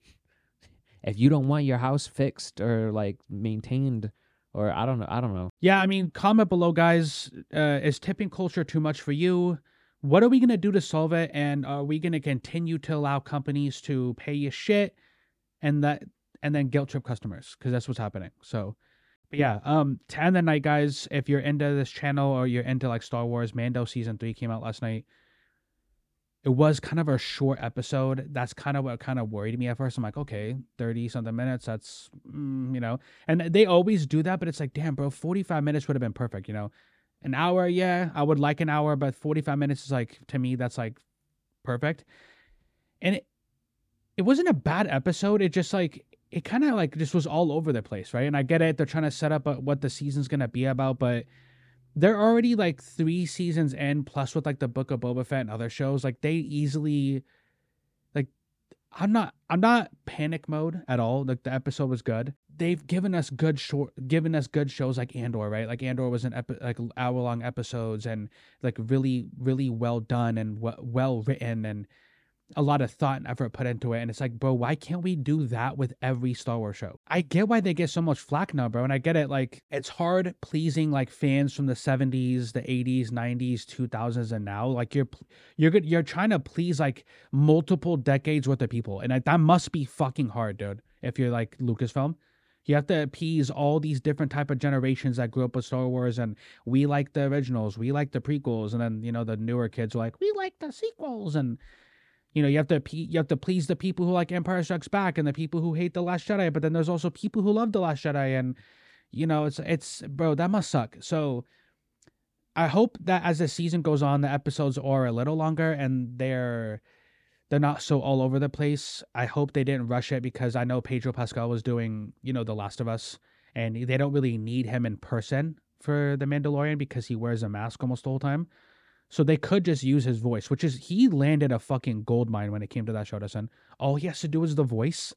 If 1.02 1.18
you 1.18 1.28
don't 1.30 1.48
want 1.48 1.64
your 1.64 1.78
house 1.78 2.06
fixed 2.06 2.60
or 2.60 2.92
like 2.92 3.16
maintained 3.30 4.10
or 4.52 4.70
I 4.70 4.84
don't 4.84 4.98
know, 4.98 5.06
I 5.08 5.20
don't 5.20 5.34
know. 5.34 5.50
Yeah, 5.60 5.80
I 5.80 5.86
mean, 5.86 6.10
comment 6.10 6.48
below, 6.48 6.72
guys. 6.72 7.30
Uh, 7.54 7.80
is 7.82 7.98
tipping 7.98 8.28
culture 8.28 8.64
too 8.64 8.80
much 8.80 9.00
for 9.00 9.12
you? 9.12 9.58
What 10.00 10.22
are 10.22 10.28
we 10.28 10.40
gonna 10.40 10.56
do 10.56 10.72
to 10.72 10.80
solve 10.80 11.12
it? 11.12 11.30
And 11.34 11.66
are 11.66 11.84
we 11.84 11.98
gonna 11.98 12.20
continue 12.20 12.78
to 12.78 12.94
allow 12.94 13.18
companies 13.18 13.80
to 13.82 14.14
pay 14.16 14.34
you 14.34 14.50
shit 14.50 14.94
and 15.60 15.82
that 15.82 16.04
and 16.42 16.54
then 16.54 16.68
guilt 16.68 16.90
trip 16.90 17.04
customers? 17.04 17.56
Because 17.58 17.72
that's 17.72 17.88
what's 17.88 17.98
happening. 17.98 18.30
So, 18.42 18.76
but 19.30 19.38
yeah, 19.38 19.58
um, 19.64 19.98
to 20.08 20.22
end 20.22 20.36
the 20.36 20.42
night, 20.42 20.62
guys. 20.62 21.08
If 21.10 21.28
you're 21.28 21.40
into 21.40 21.74
this 21.74 21.90
channel 21.90 22.32
or 22.32 22.46
you're 22.46 22.62
into 22.62 22.88
like 22.88 23.02
Star 23.02 23.26
Wars, 23.26 23.54
Mando 23.54 23.84
season 23.84 24.18
three 24.18 24.34
came 24.34 24.50
out 24.50 24.62
last 24.62 24.82
night. 24.82 25.04
It 26.44 26.50
was 26.50 26.78
kind 26.78 27.00
of 27.00 27.08
a 27.08 27.18
short 27.18 27.58
episode. 27.60 28.28
That's 28.30 28.54
kind 28.54 28.76
of 28.76 28.84
what 28.84 29.00
kind 29.00 29.18
of 29.18 29.30
worried 29.30 29.58
me 29.58 29.66
at 29.66 29.76
first. 29.76 29.98
I'm 29.98 30.04
like, 30.04 30.16
okay, 30.16 30.56
thirty 30.78 31.08
something 31.08 31.34
minutes. 31.34 31.66
That's 31.66 32.08
mm, 32.30 32.72
you 32.72 32.80
know, 32.80 33.00
and 33.26 33.40
they 33.40 33.66
always 33.66 34.06
do 34.06 34.22
that, 34.22 34.38
but 34.38 34.46
it's 34.46 34.60
like, 34.60 34.72
damn, 34.72 34.94
bro, 34.94 35.10
45 35.10 35.64
minutes 35.64 35.88
would 35.88 35.96
have 35.96 36.00
been 36.00 36.12
perfect, 36.12 36.46
you 36.46 36.54
know. 36.54 36.70
An 37.22 37.34
hour, 37.34 37.66
yeah, 37.66 38.10
I 38.14 38.22
would 38.22 38.38
like 38.38 38.60
an 38.60 38.68
hour, 38.68 38.94
but 38.96 39.14
45 39.14 39.58
minutes 39.58 39.84
is 39.84 39.92
like 39.92 40.18
to 40.28 40.38
me 40.38 40.54
that's 40.54 40.78
like 40.78 40.98
perfect. 41.64 42.04
And 43.02 43.16
it 43.16 43.26
it 44.16 44.22
wasn't 44.22 44.48
a 44.48 44.54
bad 44.54 44.86
episode. 44.88 45.42
It 45.42 45.52
just 45.52 45.72
like 45.72 46.04
it 46.30 46.44
kind 46.44 46.64
of 46.64 46.74
like 46.74 46.96
just 46.96 47.14
was 47.14 47.26
all 47.26 47.52
over 47.52 47.72
the 47.72 47.82
place, 47.82 48.12
right? 48.14 48.26
And 48.26 48.36
I 48.36 48.42
get 48.42 48.62
it; 48.62 48.76
they're 48.76 48.86
trying 48.86 49.04
to 49.04 49.10
set 49.10 49.32
up 49.32 49.46
uh, 49.46 49.54
what 49.54 49.80
the 49.80 49.90
season's 49.90 50.28
gonna 50.28 50.48
be 50.48 50.64
about, 50.64 50.98
but 50.98 51.24
they're 51.96 52.20
already 52.20 52.54
like 52.54 52.82
three 52.82 53.26
seasons 53.26 53.74
in, 53.74 54.04
plus 54.04 54.34
with 54.34 54.46
like 54.46 54.60
the 54.60 54.68
Book 54.68 54.90
of 54.90 55.00
Boba 55.00 55.26
Fett 55.26 55.40
and 55.40 55.50
other 55.50 55.68
shows. 55.68 56.04
Like 56.04 56.20
they 56.20 56.34
easily, 56.34 57.24
like, 58.14 58.28
I'm 58.92 59.12
not, 59.12 59.34
I'm 59.50 59.60
not 59.60 59.90
panic 60.06 60.48
mode 60.48 60.82
at 60.86 61.00
all. 61.00 61.24
Like 61.24 61.42
the 61.42 61.52
episode 61.52 61.90
was 61.90 62.02
good. 62.02 62.34
They've 62.58 62.84
given 62.86 63.14
us 63.14 63.30
good 63.30 63.58
short, 63.58 63.92
given 64.08 64.34
us 64.34 64.46
good 64.46 64.70
shows 64.70 64.98
like 64.98 65.14
Andor, 65.16 65.48
right? 65.48 65.66
Like 65.68 65.82
Andor 65.82 66.08
was 66.08 66.24
an 66.24 66.34
epi- 66.34 66.58
like 66.60 66.78
hour 66.96 67.20
long 67.20 67.42
episodes 67.42 68.04
and 68.04 68.28
like 68.62 68.76
really, 68.78 69.26
really 69.38 69.70
well 69.70 70.00
done 70.00 70.36
and 70.38 70.60
w- 70.60 70.76
well 70.82 71.22
written 71.22 71.64
and 71.64 71.86
a 72.56 72.62
lot 72.62 72.80
of 72.80 72.90
thought 72.90 73.18
and 73.18 73.26
effort 73.26 73.52
put 73.52 73.66
into 73.66 73.92
it. 73.92 74.00
And 74.00 74.10
it's 74.10 74.20
like, 74.20 74.32
bro, 74.32 74.54
why 74.54 74.74
can't 74.74 75.02
we 75.02 75.16
do 75.16 75.46
that 75.48 75.76
with 75.76 75.92
every 76.00 76.34
Star 76.34 76.58
Wars 76.58 76.76
show? 76.76 76.98
I 77.06 77.20
get 77.20 77.48
why 77.48 77.60
they 77.60 77.74
get 77.74 77.90
so 77.90 78.00
much 78.00 78.18
flack 78.18 78.54
now, 78.54 78.68
bro. 78.68 78.84
And 78.84 78.92
I 78.92 78.98
get 78.98 79.16
it. 79.16 79.28
Like, 79.28 79.62
it's 79.70 79.88
hard 79.88 80.34
pleasing 80.40 80.90
like 80.90 81.10
fans 81.10 81.52
from 81.52 81.66
the 81.66 81.74
70s, 81.74 82.52
the 82.52 82.62
80s, 82.62 83.10
90s, 83.10 83.66
2000s, 83.66 84.32
and 84.32 84.44
now. 84.44 84.66
Like, 84.66 84.94
you're 84.94 85.08
you're 85.56 85.70
good. 85.70 85.84
You're 85.84 86.02
trying 86.02 86.30
to 86.30 86.38
please 86.38 86.80
like 86.80 87.04
multiple 87.32 87.96
decades 87.96 88.48
worth 88.48 88.62
of 88.62 88.70
people, 88.70 89.00
and 89.00 89.12
that 89.12 89.40
must 89.40 89.72
be 89.72 89.84
fucking 89.84 90.30
hard, 90.30 90.56
dude. 90.56 90.80
If 91.02 91.18
you're 91.18 91.30
like 91.30 91.56
Lucasfilm. 91.58 92.16
You 92.68 92.74
have 92.74 92.86
to 92.88 93.02
appease 93.02 93.50
all 93.50 93.80
these 93.80 94.00
different 94.00 94.30
type 94.30 94.50
of 94.50 94.58
generations 94.58 95.16
that 95.16 95.30
grew 95.30 95.44
up 95.44 95.56
with 95.56 95.64
Star 95.64 95.88
Wars, 95.88 96.18
and 96.18 96.36
we 96.66 96.86
like 96.86 97.14
the 97.14 97.22
originals, 97.22 97.76
we 97.76 97.90
like 97.92 98.12
the 98.12 98.20
prequels, 98.20 98.72
and 98.72 98.80
then 98.80 99.02
you 99.02 99.10
know 99.10 99.24
the 99.24 99.36
newer 99.36 99.68
kids 99.68 99.94
are 99.94 99.98
like, 99.98 100.20
we 100.20 100.30
like 100.36 100.54
the 100.60 100.70
sequels, 100.70 101.34
and 101.34 101.58
you 102.34 102.42
know, 102.42 102.48
you 102.48 102.58
have 102.58 102.68
to 102.68 102.82
you 102.94 103.18
have 103.18 103.28
to 103.28 103.36
please 103.36 103.66
the 103.66 103.74
people 103.74 104.04
who 104.04 104.12
like 104.12 104.30
Empire 104.30 104.62
Strikes 104.62 104.86
Back 104.86 105.18
and 105.18 105.26
the 105.26 105.32
people 105.32 105.60
who 105.60 105.74
hate 105.74 105.94
the 105.94 106.02
Last 106.02 106.28
Jedi, 106.28 106.52
but 106.52 106.62
then 106.62 106.74
there's 106.74 106.88
also 106.88 107.10
people 107.10 107.42
who 107.42 107.52
love 107.52 107.72
the 107.72 107.80
Last 107.80 108.04
Jedi, 108.04 108.38
and 108.38 108.54
you 109.10 109.26
know, 109.26 109.46
it's 109.46 109.58
it's 109.60 110.02
bro, 110.02 110.34
that 110.34 110.50
must 110.50 110.70
suck. 110.70 110.98
So 111.00 111.46
I 112.54 112.66
hope 112.66 112.98
that 113.00 113.24
as 113.24 113.38
the 113.38 113.48
season 113.48 113.82
goes 113.82 114.02
on, 114.02 114.20
the 114.20 114.28
episodes 114.28 114.76
are 114.76 115.06
a 115.06 115.12
little 115.12 115.36
longer 115.36 115.72
and 115.72 116.18
they're 116.18 116.82
they're 117.50 117.58
not 117.58 117.82
so 117.82 118.00
all 118.00 118.20
over 118.20 118.38
the 118.38 118.48
place. 118.48 119.02
I 119.14 119.26
hope 119.26 119.52
they 119.52 119.64
didn't 119.64 119.88
rush 119.88 120.12
it 120.12 120.22
because 120.22 120.54
I 120.54 120.64
know 120.64 120.80
Pedro 120.80 121.12
Pascal 121.12 121.48
was 121.48 121.62
doing, 121.62 122.12
you 122.22 122.32
know, 122.32 122.44
The 122.44 122.54
Last 122.54 122.80
of 122.80 122.88
Us, 122.88 123.18
and 123.54 123.74
they 123.74 123.96
don't 123.96 124.12
really 124.12 124.36
need 124.36 124.66
him 124.66 124.84
in 124.84 124.96
person 124.98 125.58
for 125.80 126.16
the 126.18 126.26
Mandalorian 126.26 126.78
because 126.78 127.06
he 127.06 127.16
wears 127.16 127.42
a 127.42 127.48
mask 127.48 127.82
almost 127.82 128.04
the 128.04 128.10
whole 128.10 128.18
time. 128.18 128.48
So 129.10 129.24
they 129.24 129.38
could 129.38 129.64
just 129.64 129.82
use 129.82 130.04
his 130.04 130.18
voice, 130.18 130.50
which 130.50 130.62
is 130.62 130.76
he 130.76 131.08
landed 131.08 131.50
a 131.50 131.58
fucking 131.58 132.04
gold 132.04 132.28
mine 132.28 132.52
when 132.52 132.62
it 132.62 132.68
came 132.68 132.84
to 132.84 132.92
that 132.92 133.06
Shodasan. 133.06 133.48
All 133.78 133.96
he 133.96 134.06
has 134.06 134.20
to 134.20 134.28
do 134.28 134.44
is 134.44 134.54
the 134.54 134.64
voice. 134.64 135.14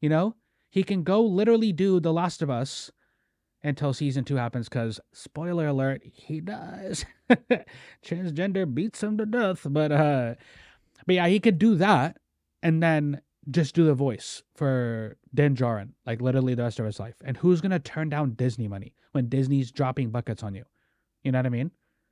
You 0.00 0.10
know? 0.10 0.36
He 0.68 0.82
can 0.82 1.02
go 1.02 1.22
literally 1.22 1.72
do 1.72 2.00
The 2.00 2.12
Last 2.12 2.42
of 2.42 2.50
Us 2.50 2.90
until 3.62 3.92
season 3.92 4.24
two 4.24 4.36
happens, 4.36 4.68
because 4.68 5.00
spoiler 5.12 5.68
alert, 5.68 6.02
he 6.04 6.40
does. 6.40 7.04
Transgender 8.04 8.72
beats 8.72 9.02
him 9.02 9.16
to 9.18 9.26
death. 9.26 9.66
But 9.68 9.92
uh 9.92 10.34
but 11.06 11.14
yeah, 11.14 11.26
he 11.28 11.40
could 11.40 11.58
do 11.58 11.74
that 11.76 12.18
and 12.62 12.82
then 12.82 13.20
just 13.50 13.74
do 13.74 13.84
the 13.84 13.94
voice 13.94 14.42
for 14.54 15.16
Din 15.34 15.56
Djarin, 15.56 15.90
like 16.06 16.20
literally 16.20 16.54
the 16.54 16.62
rest 16.62 16.78
of 16.78 16.86
his 16.86 17.00
life. 17.00 17.16
And 17.24 17.36
who's 17.36 17.60
gonna 17.60 17.78
turn 17.78 18.08
down 18.08 18.34
Disney 18.34 18.68
money 18.68 18.94
when 19.12 19.28
Disney's 19.28 19.72
dropping 19.72 20.10
buckets 20.10 20.42
on 20.42 20.54
you? 20.54 20.64
You 21.24 21.32
know 21.32 21.38
what 21.38 21.46
I 21.46 21.50
mean? 21.50 21.70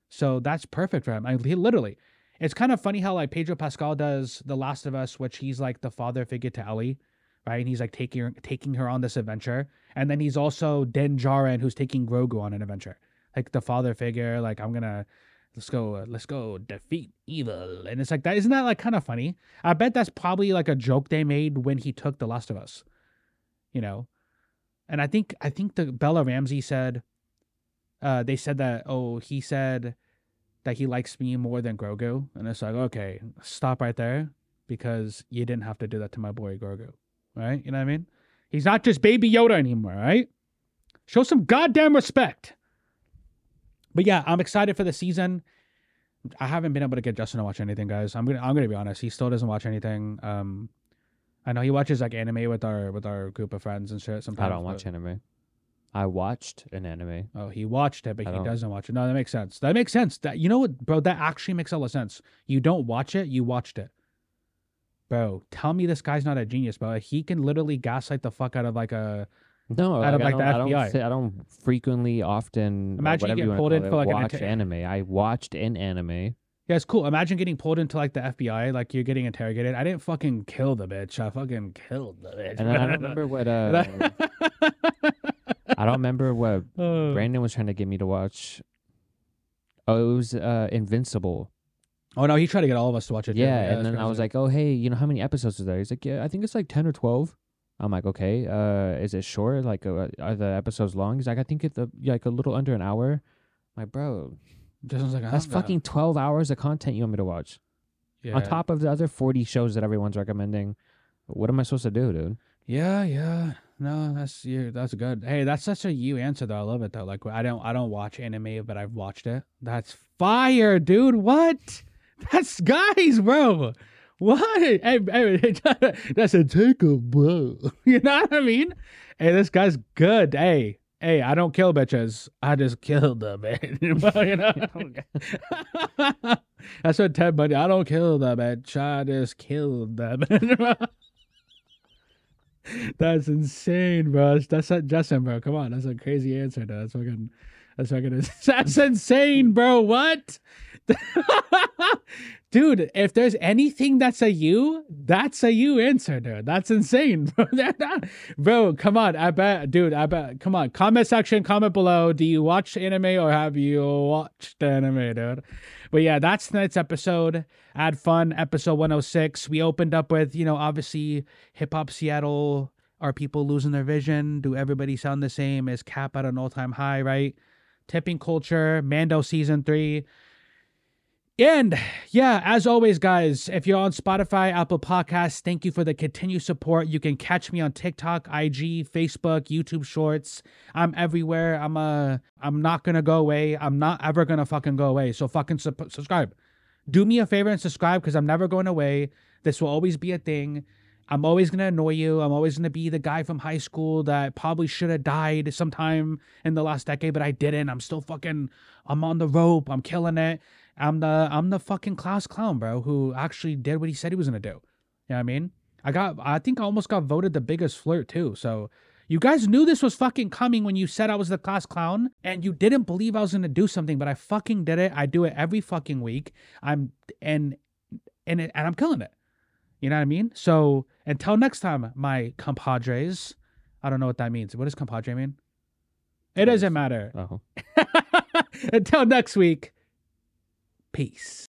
So 0.09 0.41
that's 0.41 0.67
perfect 0.67 1.05
for 1.05 1.13
him. 1.13 1.25
I, 1.25 1.37
he 1.37 1.55
literally, 1.55 1.97
it's 2.41 2.55
kind 2.55 2.73
of 2.73 2.81
funny 2.81 3.01
how 3.01 3.15
like 3.15 3.31
Pedro 3.31 3.55
Pascal 3.55 3.95
does 3.95 4.43
The 4.45 4.57
Last 4.57 4.87
of 4.87 4.95
Us, 4.95 5.19
which 5.19 5.39
he's 5.39 5.61
like 5.61 5.81
the 5.81 5.91
father 5.91 6.25
figure 6.25 6.51
to 6.51 6.67
Ellie, 6.67 6.99
right? 7.47 7.59
And 7.59 7.69
he's 7.69 7.81
like 7.81 7.93
taking 7.93 8.23
her, 8.23 8.33
taking 8.43 8.75
her 8.75 8.89
on 8.89 9.01
this 9.01 9.17
adventure, 9.17 9.69
and 9.95 10.11
then 10.11 10.21
he's 10.21 10.37
also 10.37 10.85
Din 10.85 11.17
Djarin, 11.17 11.61
who's 11.61 11.75
taking 11.75 12.07
Grogu 12.07 12.41
on 12.41 12.53
an 12.53 12.63
adventure, 12.63 12.99
like 13.37 13.53
the 13.53 13.61
father 13.61 13.95
figure. 13.95 14.41
Like 14.41 14.61
I'm 14.61 14.73
gonna 14.73 15.07
let's 15.55 15.71
go, 15.71 15.97
uh, 15.97 16.05
let's 16.09 16.27
go 16.27 16.59
defeat 16.59 17.11
evil, 17.27 17.87
and 17.87 18.01
it's 18.01 18.11
like 18.11 18.23
that. 18.25 18.37
Isn't 18.37 18.51
that 18.51 18.63
like 18.65 18.79
kind 18.79 18.95
of 18.95 19.05
funny? 19.05 19.37
I 19.65 19.75
bet 19.75 19.95
that's 19.95 20.11
probably 20.11 20.53
like 20.53 20.69
a 20.69 20.75
joke 20.75 21.09
they 21.09 21.25
made 21.25 21.59
when 21.59 21.79
he 21.79 21.93
took 21.93 22.19
The 22.19 22.27
Last 22.27 22.51
of 22.51 22.57
Us, 22.57 22.85
you 23.73 23.81
know. 23.81 24.07
And 24.89 25.01
I 25.01 25.07
think 25.07 25.35
I 25.41 25.51
think 25.51 25.75
the 25.75 25.87
Bella 25.93 26.25
Ramsey 26.25 26.61
said 26.61 27.03
uh, 28.03 28.23
they 28.23 28.37
said 28.37 28.59
that 28.59 28.85
oh 28.87 29.19
he 29.19 29.41
said 29.41 29.95
that 30.65 30.77
he 30.79 30.87
likes 30.87 31.19
me 31.19 31.37
more 31.37 31.63
than 31.63 31.77
Grogu, 31.77 32.29
and 32.35 32.49
it's 32.49 32.63
like 32.63 32.75
okay, 32.75 33.21
stop 33.43 33.81
right 33.81 33.97
there 33.97 34.31
because 34.67 35.25
you 35.31 35.45
didn't 35.45 35.65
have 35.65 35.79
to 35.79 35.89
do 35.89 35.99
that 35.99 36.13
to 36.13 36.21
my 36.21 36.33
boy 36.33 36.57
Grogu, 36.57 36.93
right? 37.35 37.65
You 37.65 37.73
know 37.73 37.79
what 37.79 37.83
I 37.83 37.87
mean? 37.87 38.07
He's 38.51 38.65
not 38.65 38.83
just 38.83 39.01
Baby 39.01 39.31
Yoda 39.31 39.53
anymore, 39.53 39.95
right? 39.95 40.29
Show 41.07 41.23
some 41.23 41.45
goddamn 41.45 41.95
respect. 41.95 42.55
But 43.95 44.07
yeah, 44.07 44.23
I'm 44.27 44.41
excited 44.41 44.77
for 44.77 44.85
the 44.85 44.93
season. 44.93 45.43
I 46.39 46.47
haven't 46.47 46.73
been 46.75 46.83
able 46.83 46.97
to 46.97 47.01
get 47.01 47.17
Justin 47.17 47.39
to 47.39 47.45
watch 47.45 47.61
anything, 47.61 47.89
guys. 47.89 48.15
I'm 48.15 48.25
gonna 48.27 48.41
I'm 48.41 48.55
gonna 48.55 48.69
be 48.69 48.75
honest. 48.75 49.01
He 49.01 49.09
still 49.11 49.31
doesn't 49.31 49.49
watch 49.49 49.65
anything. 49.67 50.19
Um, 50.23 50.69
I 51.47 51.53
know 51.55 51.63
he 51.63 51.71
watches 51.71 52.01
like 52.03 52.13
anime 52.15 52.49
with 52.51 52.65
our 52.65 52.93
with 52.93 53.07
our 53.07 53.31
group 53.31 53.53
of 53.55 53.63
friends 53.63 53.91
and 53.91 54.01
shit. 54.03 54.23
Sometimes 54.23 54.47
I 54.47 54.49
don't 54.51 54.65
watch 54.65 54.85
anime. 54.87 55.21
I 55.93 56.07
watched 56.07 56.67
an 56.73 56.87
anime. 56.87 57.31
Oh, 57.35 57.49
he 57.49 57.65
watched 57.65 58.07
it, 58.07 58.17
but 58.17 58.27
I 58.27 58.31
he 58.31 58.37
don't- 58.37 58.45
doesn't 58.45 58.69
watch 58.71 58.89
it. 58.89 58.93
No, 58.93 59.09
that 59.09 59.15
makes 59.15 59.33
sense. 59.33 59.59
That 59.59 59.75
makes 59.75 59.93
sense. 59.93 60.19
That 60.19 60.39
you 60.39 60.49
know 60.49 60.59
what, 60.61 60.79
bro? 60.85 61.01
That 61.01 61.19
actually 61.19 61.55
makes 61.55 61.73
a 61.73 61.79
lot 61.79 61.87
of 61.87 61.91
sense. 61.91 62.21
You 62.47 62.61
don't 62.61 62.87
watch 62.87 63.15
it, 63.17 63.27
you 63.29 63.43
watched 63.43 63.79
it, 63.79 63.91
bro. 65.09 65.43
Tell 65.51 65.73
me 65.73 65.87
this 65.87 66.03
guy's 66.03 66.25
not 66.25 66.39
a 66.39 66.45
genius, 66.45 66.79
bro. 66.79 67.01
He 67.01 67.23
can 67.23 67.43
literally 67.43 67.77
gaslight 67.77 68.23
the 68.23 68.31
fuck 68.31 68.57
out 68.57 68.67
of 68.67 68.77
like 68.77 68.93
a. 68.93 69.27
No, 69.71 70.03
Out 70.03 70.15
of, 70.15 70.21
like, 70.21 70.35
like, 70.35 70.45
I 70.45 70.53
the 70.53 70.59
don't, 70.59 70.75
I 70.75 70.89
FBI. 70.89 70.93
don't, 70.93 71.03
I 71.03 71.09
don't 71.09 71.47
frequently, 71.63 72.23
often, 72.23 72.97
Imagine 72.99 73.29
you 73.29 73.33
whatever 73.35 73.37
get 73.37 73.49
wanna 73.49 73.59
pulled 73.61 73.73
in 73.73 73.83
for, 73.91 73.97
like, 73.97 74.09
an 74.09 74.13
watch 74.15 74.35
inter- 74.35 74.45
anime. 74.47 74.73
I 74.85 75.03
watched 75.03 75.55
an 75.55 75.77
anime. 75.77 76.11
Yeah, 76.67 76.77
it's 76.77 76.85
cool. 76.85 77.07
Imagine 77.07 77.37
getting 77.37 77.57
pulled 77.57 77.79
into 77.81 77.97
like 77.97 78.13
the 78.13 78.21
FBI, 78.21 78.73
like 78.73 78.95
you're 78.95 79.03
getting 79.03 79.25
interrogated. 79.25 79.75
I 79.75 79.83
didn't 79.83 80.03
fucking 80.03 80.45
kill 80.45 80.77
the 80.77 80.87
bitch. 80.87 81.19
I 81.19 81.29
fucking 81.31 81.73
killed 81.89 82.23
the 82.23 82.31
bitch. 82.31 82.61
And 82.61 82.71
I 82.71 82.77
don't 82.77 82.91
remember 83.03 83.27
what 83.27 83.49
uh, 83.49 83.85
I 85.77 85.85
don't 85.85 85.95
remember 85.95 86.33
what 86.35 86.63
Oh. 86.79 87.13
Brandon 87.13 87.43
was 87.43 87.55
trying 87.55 87.67
to 87.67 87.75
get 87.75 87.89
me 87.89 87.99
to 87.99 88.07
watch. 88.07 88.63
Oh, 89.89 90.13
it 90.13 90.15
was 90.15 90.33
uh, 90.35 90.69
Invincible. 90.71 91.51
oh 92.17 92.27
no, 92.27 92.37
he 92.37 92.47
tried 92.47 92.61
to 92.63 92.67
get 92.69 92.77
all 92.77 92.89
of 92.89 92.95
us 92.95 93.07
to 93.09 93.15
watch 93.15 93.29
it. 93.29 93.35
too. 93.35 93.41
Yeah, 93.41 93.73
and 93.73 93.85
then 93.85 93.99
I 93.99 94.05
was 94.07 94.19
like, 94.21 94.35
"Oh, 94.37 94.47
hey, 94.47 94.73
you 94.73 94.91
know 94.91 94.97
how 94.97 95.07
many 95.07 95.21
episodes 95.21 95.61
are 95.61 95.65
there?" 95.65 95.79
He's 95.79 95.91
like, 95.91 96.05
"Yeah, 96.05 96.23
I 96.23 96.29
think 96.29 96.45
it's 96.45 96.55
like 96.55 96.69
ten 96.69 96.87
or 96.87 96.93
12. 96.93 97.37
I'm 97.81 97.91
like, 97.91 98.05
"Okay, 98.05 98.47
uh, 98.47 99.03
is 99.03 99.15
it 99.15 99.25
short? 99.25 99.65
Like, 99.65 99.87
uh, 99.87 100.09
are 100.21 100.35
the 100.35 100.45
episodes 100.45 100.95
long?" 100.95 101.17
He's 101.17 101.27
like, 101.27 101.39
"I 101.39 101.43
think 101.43 101.65
it's 101.65 101.79
a, 101.79 101.89
like 102.05 102.27
a 102.27 102.31
little 102.31 102.55
under 102.55 102.75
an 102.75 102.83
hour." 102.83 103.23
I'm 103.77 103.83
like, 103.83 103.93
bro, 103.93 104.37
Justin's 104.87 105.15
like, 105.15 105.23
that's 105.23 105.47
fucking 105.47 105.81
twelve 105.81 106.17
hours 106.17 106.51
of 106.51 106.59
content 106.59 106.97
you 106.97 107.03
want 107.03 107.13
me 107.13 107.17
to 107.17 107.25
watch 107.25 107.59
yeah. 108.23 108.35
on 108.35 108.43
top 108.43 108.71
of 108.71 108.81
the 108.81 108.91
other 108.91 109.09
forty 109.09 109.45
shows 109.45 109.75
that 109.75 109.83
everyone's 109.83 110.17
recommending. 110.17 110.77
What 111.27 111.49
am 111.49 111.59
I 111.59 111.63
supposed 111.63 111.85
to 111.85 111.91
do, 111.91 112.13
dude? 112.13 112.37
Yeah, 112.67 113.03
yeah. 113.03 113.53
No, 113.79 114.13
that's 114.15 114.45
you. 114.45 114.71
That's 114.71 114.93
good. 114.93 115.25
Hey, 115.27 115.45
that's 115.45 115.63
such 115.63 115.87
a 115.87 115.93
you 115.93 116.19
answer 116.19 116.45
though. 116.45 116.59
I 116.59 116.61
love 116.61 116.83
it 116.83 116.93
though. 116.93 117.05
Like 117.05 117.25
I 117.25 117.43
don't, 117.43 117.65
I 117.65 117.73
don't 117.73 117.91
watch 117.91 118.21
anime, 118.21 118.65
but 118.67 118.77
I've 118.77 118.93
watched 118.93 119.27
it. 119.27 119.43
That's 119.63 119.97
fire, 120.19 120.79
dude. 120.79 121.17
What? 121.17 121.83
That's 122.31 122.61
guys, 122.61 123.21
bro. 123.21 123.73
What? 124.21 124.61
Hey, 124.61 124.79
hey, 124.83 125.55
that's 126.15 126.35
a 126.35 126.45
tickle, 126.45 126.99
bro. 126.99 127.57
You 127.87 128.01
know 128.01 128.21
what 128.21 128.35
I 128.35 128.41
mean? 128.41 128.75
Hey, 129.19 129.33
this 129.33 129.49
guy's 129.49 129.79
good. 129.95 130.35
Hey, 130.35 130.79
hey, 131.01 131.23
I 131.23 131.35
don't 131.35 131.55
kill 131.55 131.73
bitches. 131.73 132.29
I 132.43 132.55
just 132.55 132.83
kill 132.83 133.15
them, 133.17 133.41
man. 133.41 133.79
you 133.81 133.95
know? 134.37 134.53
That's 136.83 136.99
what 136.99 137.15
Ted 137.15 137.35
Bundy. 137.35 137.55
I 137.55 137.67
don't 137.67 137.89
kill 137.89 138.19
them, 138.19 138.39
bitch. 138.39 138.77
I 138.77 139.05
just 139.05 139.39
kill 139.39 139.87
them. 139.87 140.23
That's 142.99 143.29
insane, 143.29 144.13
bro. 144.13 144.35
That's, 144.35 144.47
that's 144.49 144.69
not 144.69 144.85
Justin, 144.85 145.25
bro. 145.25 145.41
Come 145.41 145.55
on, 145.55 145.71
that's 145.71 145.87
a 145.87 145.95
crazy 145.95 146.39
answer. 146.39 146.67
Though. 146.67 146.81
That's 146.81 146.93
fucking. 146.93 147.31
That's 147.79 147.89
fucking. 147.91 148.23
That's 148.45 148.77
insane, 148.77 149.53
bro. 149.53 149.81
What? 149.81 150.39
Dude, 152.51 152.91
if 152.95 153.13
there's 153.13 153.37
anything 153.41 153.99
that's 153.99 154.23
a 154.23 154.31
you, 154.31 154.85
that's 154.89 155.43
a 155.45 155.53
you 155.53 155.79
answer, 155.79 156.21
dude. 156.21 156.47
That's 156.47 156.71
insane, 156.71 157.27
bro. 157.37 157.47
Bro, 158.39 158.75
come 158.75 158.97
on. 158.97 159.17
I 159.17 159.31
bet, 159.31 159.71
dude. 159.71 159.93
I 159.93 160.07
bet. 160.07 160.41
Come 160.41 160.55
on. 160.55 160.71
Comment 160.71 161.07
section. 161.07 161.43
Comment 161.43 161.73
below. 161.73 162.13
Do 162.13 162.25
you 162.25 162.43
watch 162.43 162.77
anime 162.77 163.19
or 163.19 163.31
have 163.31 163.57
you 163.57 163.85
watched 163.85 164.63
anime, 164.63 165.15
dude? 165.15 165.43
But 165.91 166.03
yeah, 166.03 166.19
that's 166.19 166.49
tonight's 166.49 166.77
episode. 166.77 167.45
Had 167.75 167.99
fun. 167.99 168.33
Episode 168.33 168.75
106. 168.75 169.49
We 169.49 169.63
opened 169.63 169.95
up 169.95 170.11
with, 170.11 170.35
you 170.35 170.45
know, 170.45 170.57
obviously 170.57 171.25
hip 171.53 171.75
hop 171.75 171.91
Seattle. 171.91 172.73
Are 173.01 173.13
people 173.15 173.47
losing 173.47 173.71
their 173.71 173.85
vision? 173.85 174.41
Do 174.43 174.55
everybody 174.55 174.95
sound 174.95 175.23
the 175.23 175.31
same? 175.31 175.69
Is 175.69 175.83
Cap 175.83 176.17
at 176.17 176.27
an 176.27 176.37
all 176.37 176.51
time 176.51 176.73
high, 176.73 177.01
right? 177.01 177.35
Tipping 177.89 178.19
Culture, 178.19 178.83
Mando 178.83 179.23
season 179.23 179.63
three. 179.65 180.05
And 181.41 181.75
yeah, 182.11 182.43
as 182.45 182.67
always, 182.67 182.99
guys, 182.99 183.49
if 183.49 183.67
you're 183.67 183.79
on 183.79 183.93
Spotify, 183.93 184.53
Apple 184.53 184.79
Podcasts, 184.79 185.41
thank 185.41 185.65
you 185.65 185.73
for 185.73 185.85
the 185.85 185.95
continued 185.95 186.43
support. 186.43 186.87
You 186.89 187.01
can 187.01 187.17
catch 187.17 187.51
me 187.51 187.63
on 187.63 187.73
TikTok, 187.73 188.29
IG, 188.29 188.87
Facebook, 188.93 189.45
YouTube 189.45 189.87
Shorts. 189.87 190.43
I'm 190.75 190.93
everywhere. 190.99 191.55
I'm 191.55 191.79
uh, 191.79 192.19
I'm 192.43 192.61
not 192.61 192.85
gonna 192.85 193.01
go 193.01 193.17
away. 193.17 193.57
I'm 193.57 193.79
not 193.79 194.05
ever 194.05 194.27
gonna 194.27 194.45
fucking 194.45 194.77
go 194.77 194.89
away. 194.89 195.13
So 195.13 195.29
fucking 195.29 195.61
su- 195.61 195.75
subscribe. 195.89 196.35
Do 196.91 197.07
me 197.07 197.21
a 197.21 197.27
favor 197.27 197.49
and 197.49 197.59
subscribe 197.59 198.03
because 198.03 198.17
I'm 198.17 198.27
never 198.27 198.47
going 198.47 198.67
away. 198.67 199.09
This 199.43 199.63
will 199.63 199.69
always 199.69 199.97
be 199.97 200.13
a 200.13 200.19
thing. 200.19 200.67
I'm 201.09 201.25
always 201.25 201.49
gonna 201.49 201.69
annoy 201.69 201.95
you. 201.95 202.21
I'm 202.21 202.33
always 202.33 202.59
gonna 202.59 202.69
be 202.69 202.91
the 202.91 202.99
guy 202.99 203.23
from 203.23 203.39
high 203.39 203.59
school 203.59 204.03
that 204.03 204.35
probably 204.35 204.67
should 204.67 204.91
have 204.91 205.05
died 205.05 205.55
sometime 205.55 206.21
in 206.45 206.53
the 206.53 206.63
last 206.63 206.87
decade, 206.87 207.15
but 207.15 207.23
I 207.23 207.31
didn't. 207.31 207.71
I'm 207.71 207.81
still 207.81 208.03
fucking. 208.03 208.51
I'm 208.87 209.05
on 209.05 209.17
the 209.17 209.29
rope. 209.29 209.71
I'm 209.71 209.81
killing 209.81 210.19
it. 210.19 210.43
I'm 210.77 211.01
the 211.01 211.29
I'm 211.31 211.51
the 211.51 211.59
fucking 211.59 211.97
class 211.97 212.27
clown, 212.27 212.59
bro, 212.59 212.83
who 212.83 213.15
actually 213.15 213.57
did 213.57 213.77
what 213.77 213.89
he 213.89 213.95
said 213.95 214.13
he 214.13 214.17
was 214.17 214.29
gonna 214.29 214.41
do. 214.41 214.49
You 214.49 214.55
know 214.55 215.17
what 215.17 215.19
I 215.19 215.23
mean? 215.23 215.51
I 215.85 215.93
got 215.93 216.17
I 216.21 216.39
think 216.39 216.61
I 216.61 216.65
almost 216.65 216.89
got 216.89 217.05
voted 217.05 217.33
the 217.33 217.41
biggest 217.41 217.79
flirt 217.79 218.09
too. 218.09 218.35
So 218.35 218.71
you 219.09 219.19
guys 219.19 219.49
knew 219.49 219.67
this 219.67 219.83
was 219.83 219.95
fucking 219.95 220.31
coming 220.31 220.63
when 220.65 220.77
you 220.77 220.87
said 220.87 221.11
I 221.11 221.17
was 221.17 221.29
the 221.29 221.39
class 221.39 221.67
clown 221.67 222.11
and 222.23 222.45
you 222.45 222.53
didn't 222.53 222.83
believe 222.83 223.17
I 223.17 223.21
was 223.21 223.33
gonna 223.33 223.49
do 223.49 223.67
something, 223.67 223.99
but 223.99 224.09
I 224.09 224.15
fucking 224.15 224.65
did 224.65 224.79
it. 224.79 224.93
I 224.95 225.07
do 225.07 225.25
it 225.25 225.35
every 225.37 225.61
fucking 225.61 226.01
week. 226.01 226.33
I'm 226.63 226.93
and 227.21 227.57
and 228.27 228.41
it, 228.41 228.51
and 228.55 228.67
I'm 228.67 228.75
killing 228.75 229.01
it. 229.01 229.13
You 229.81 229.91
know 229.91 229.97
what 229.97 230.03
I 230.03 230.07
mean? 230.07 230.31
So 230.35 230.87
until 231.07 231.37
next 231.37 231.61
time, 231.61 231.93
my 231.95 232.33
compadres. 232.37 233.35
I 233.83 233.89
don't 233.89 233.99
know 233.99 234.07
what 234.07 234.19
that 234.19 234.31
means. 234.31 234.55
What 234.55 234.67
does 234.67 234.75
compadre 234.75 235.15
mean? 235.15 235.37
It 236.37 236.45
doesn't 236.45 236.73
matter. 236.73 237.13
Oh. 237.15 237.41
Until 238.73 239.05
next 239.07 239.37
week. 239.37 239.73
Peace. 240.93 241.49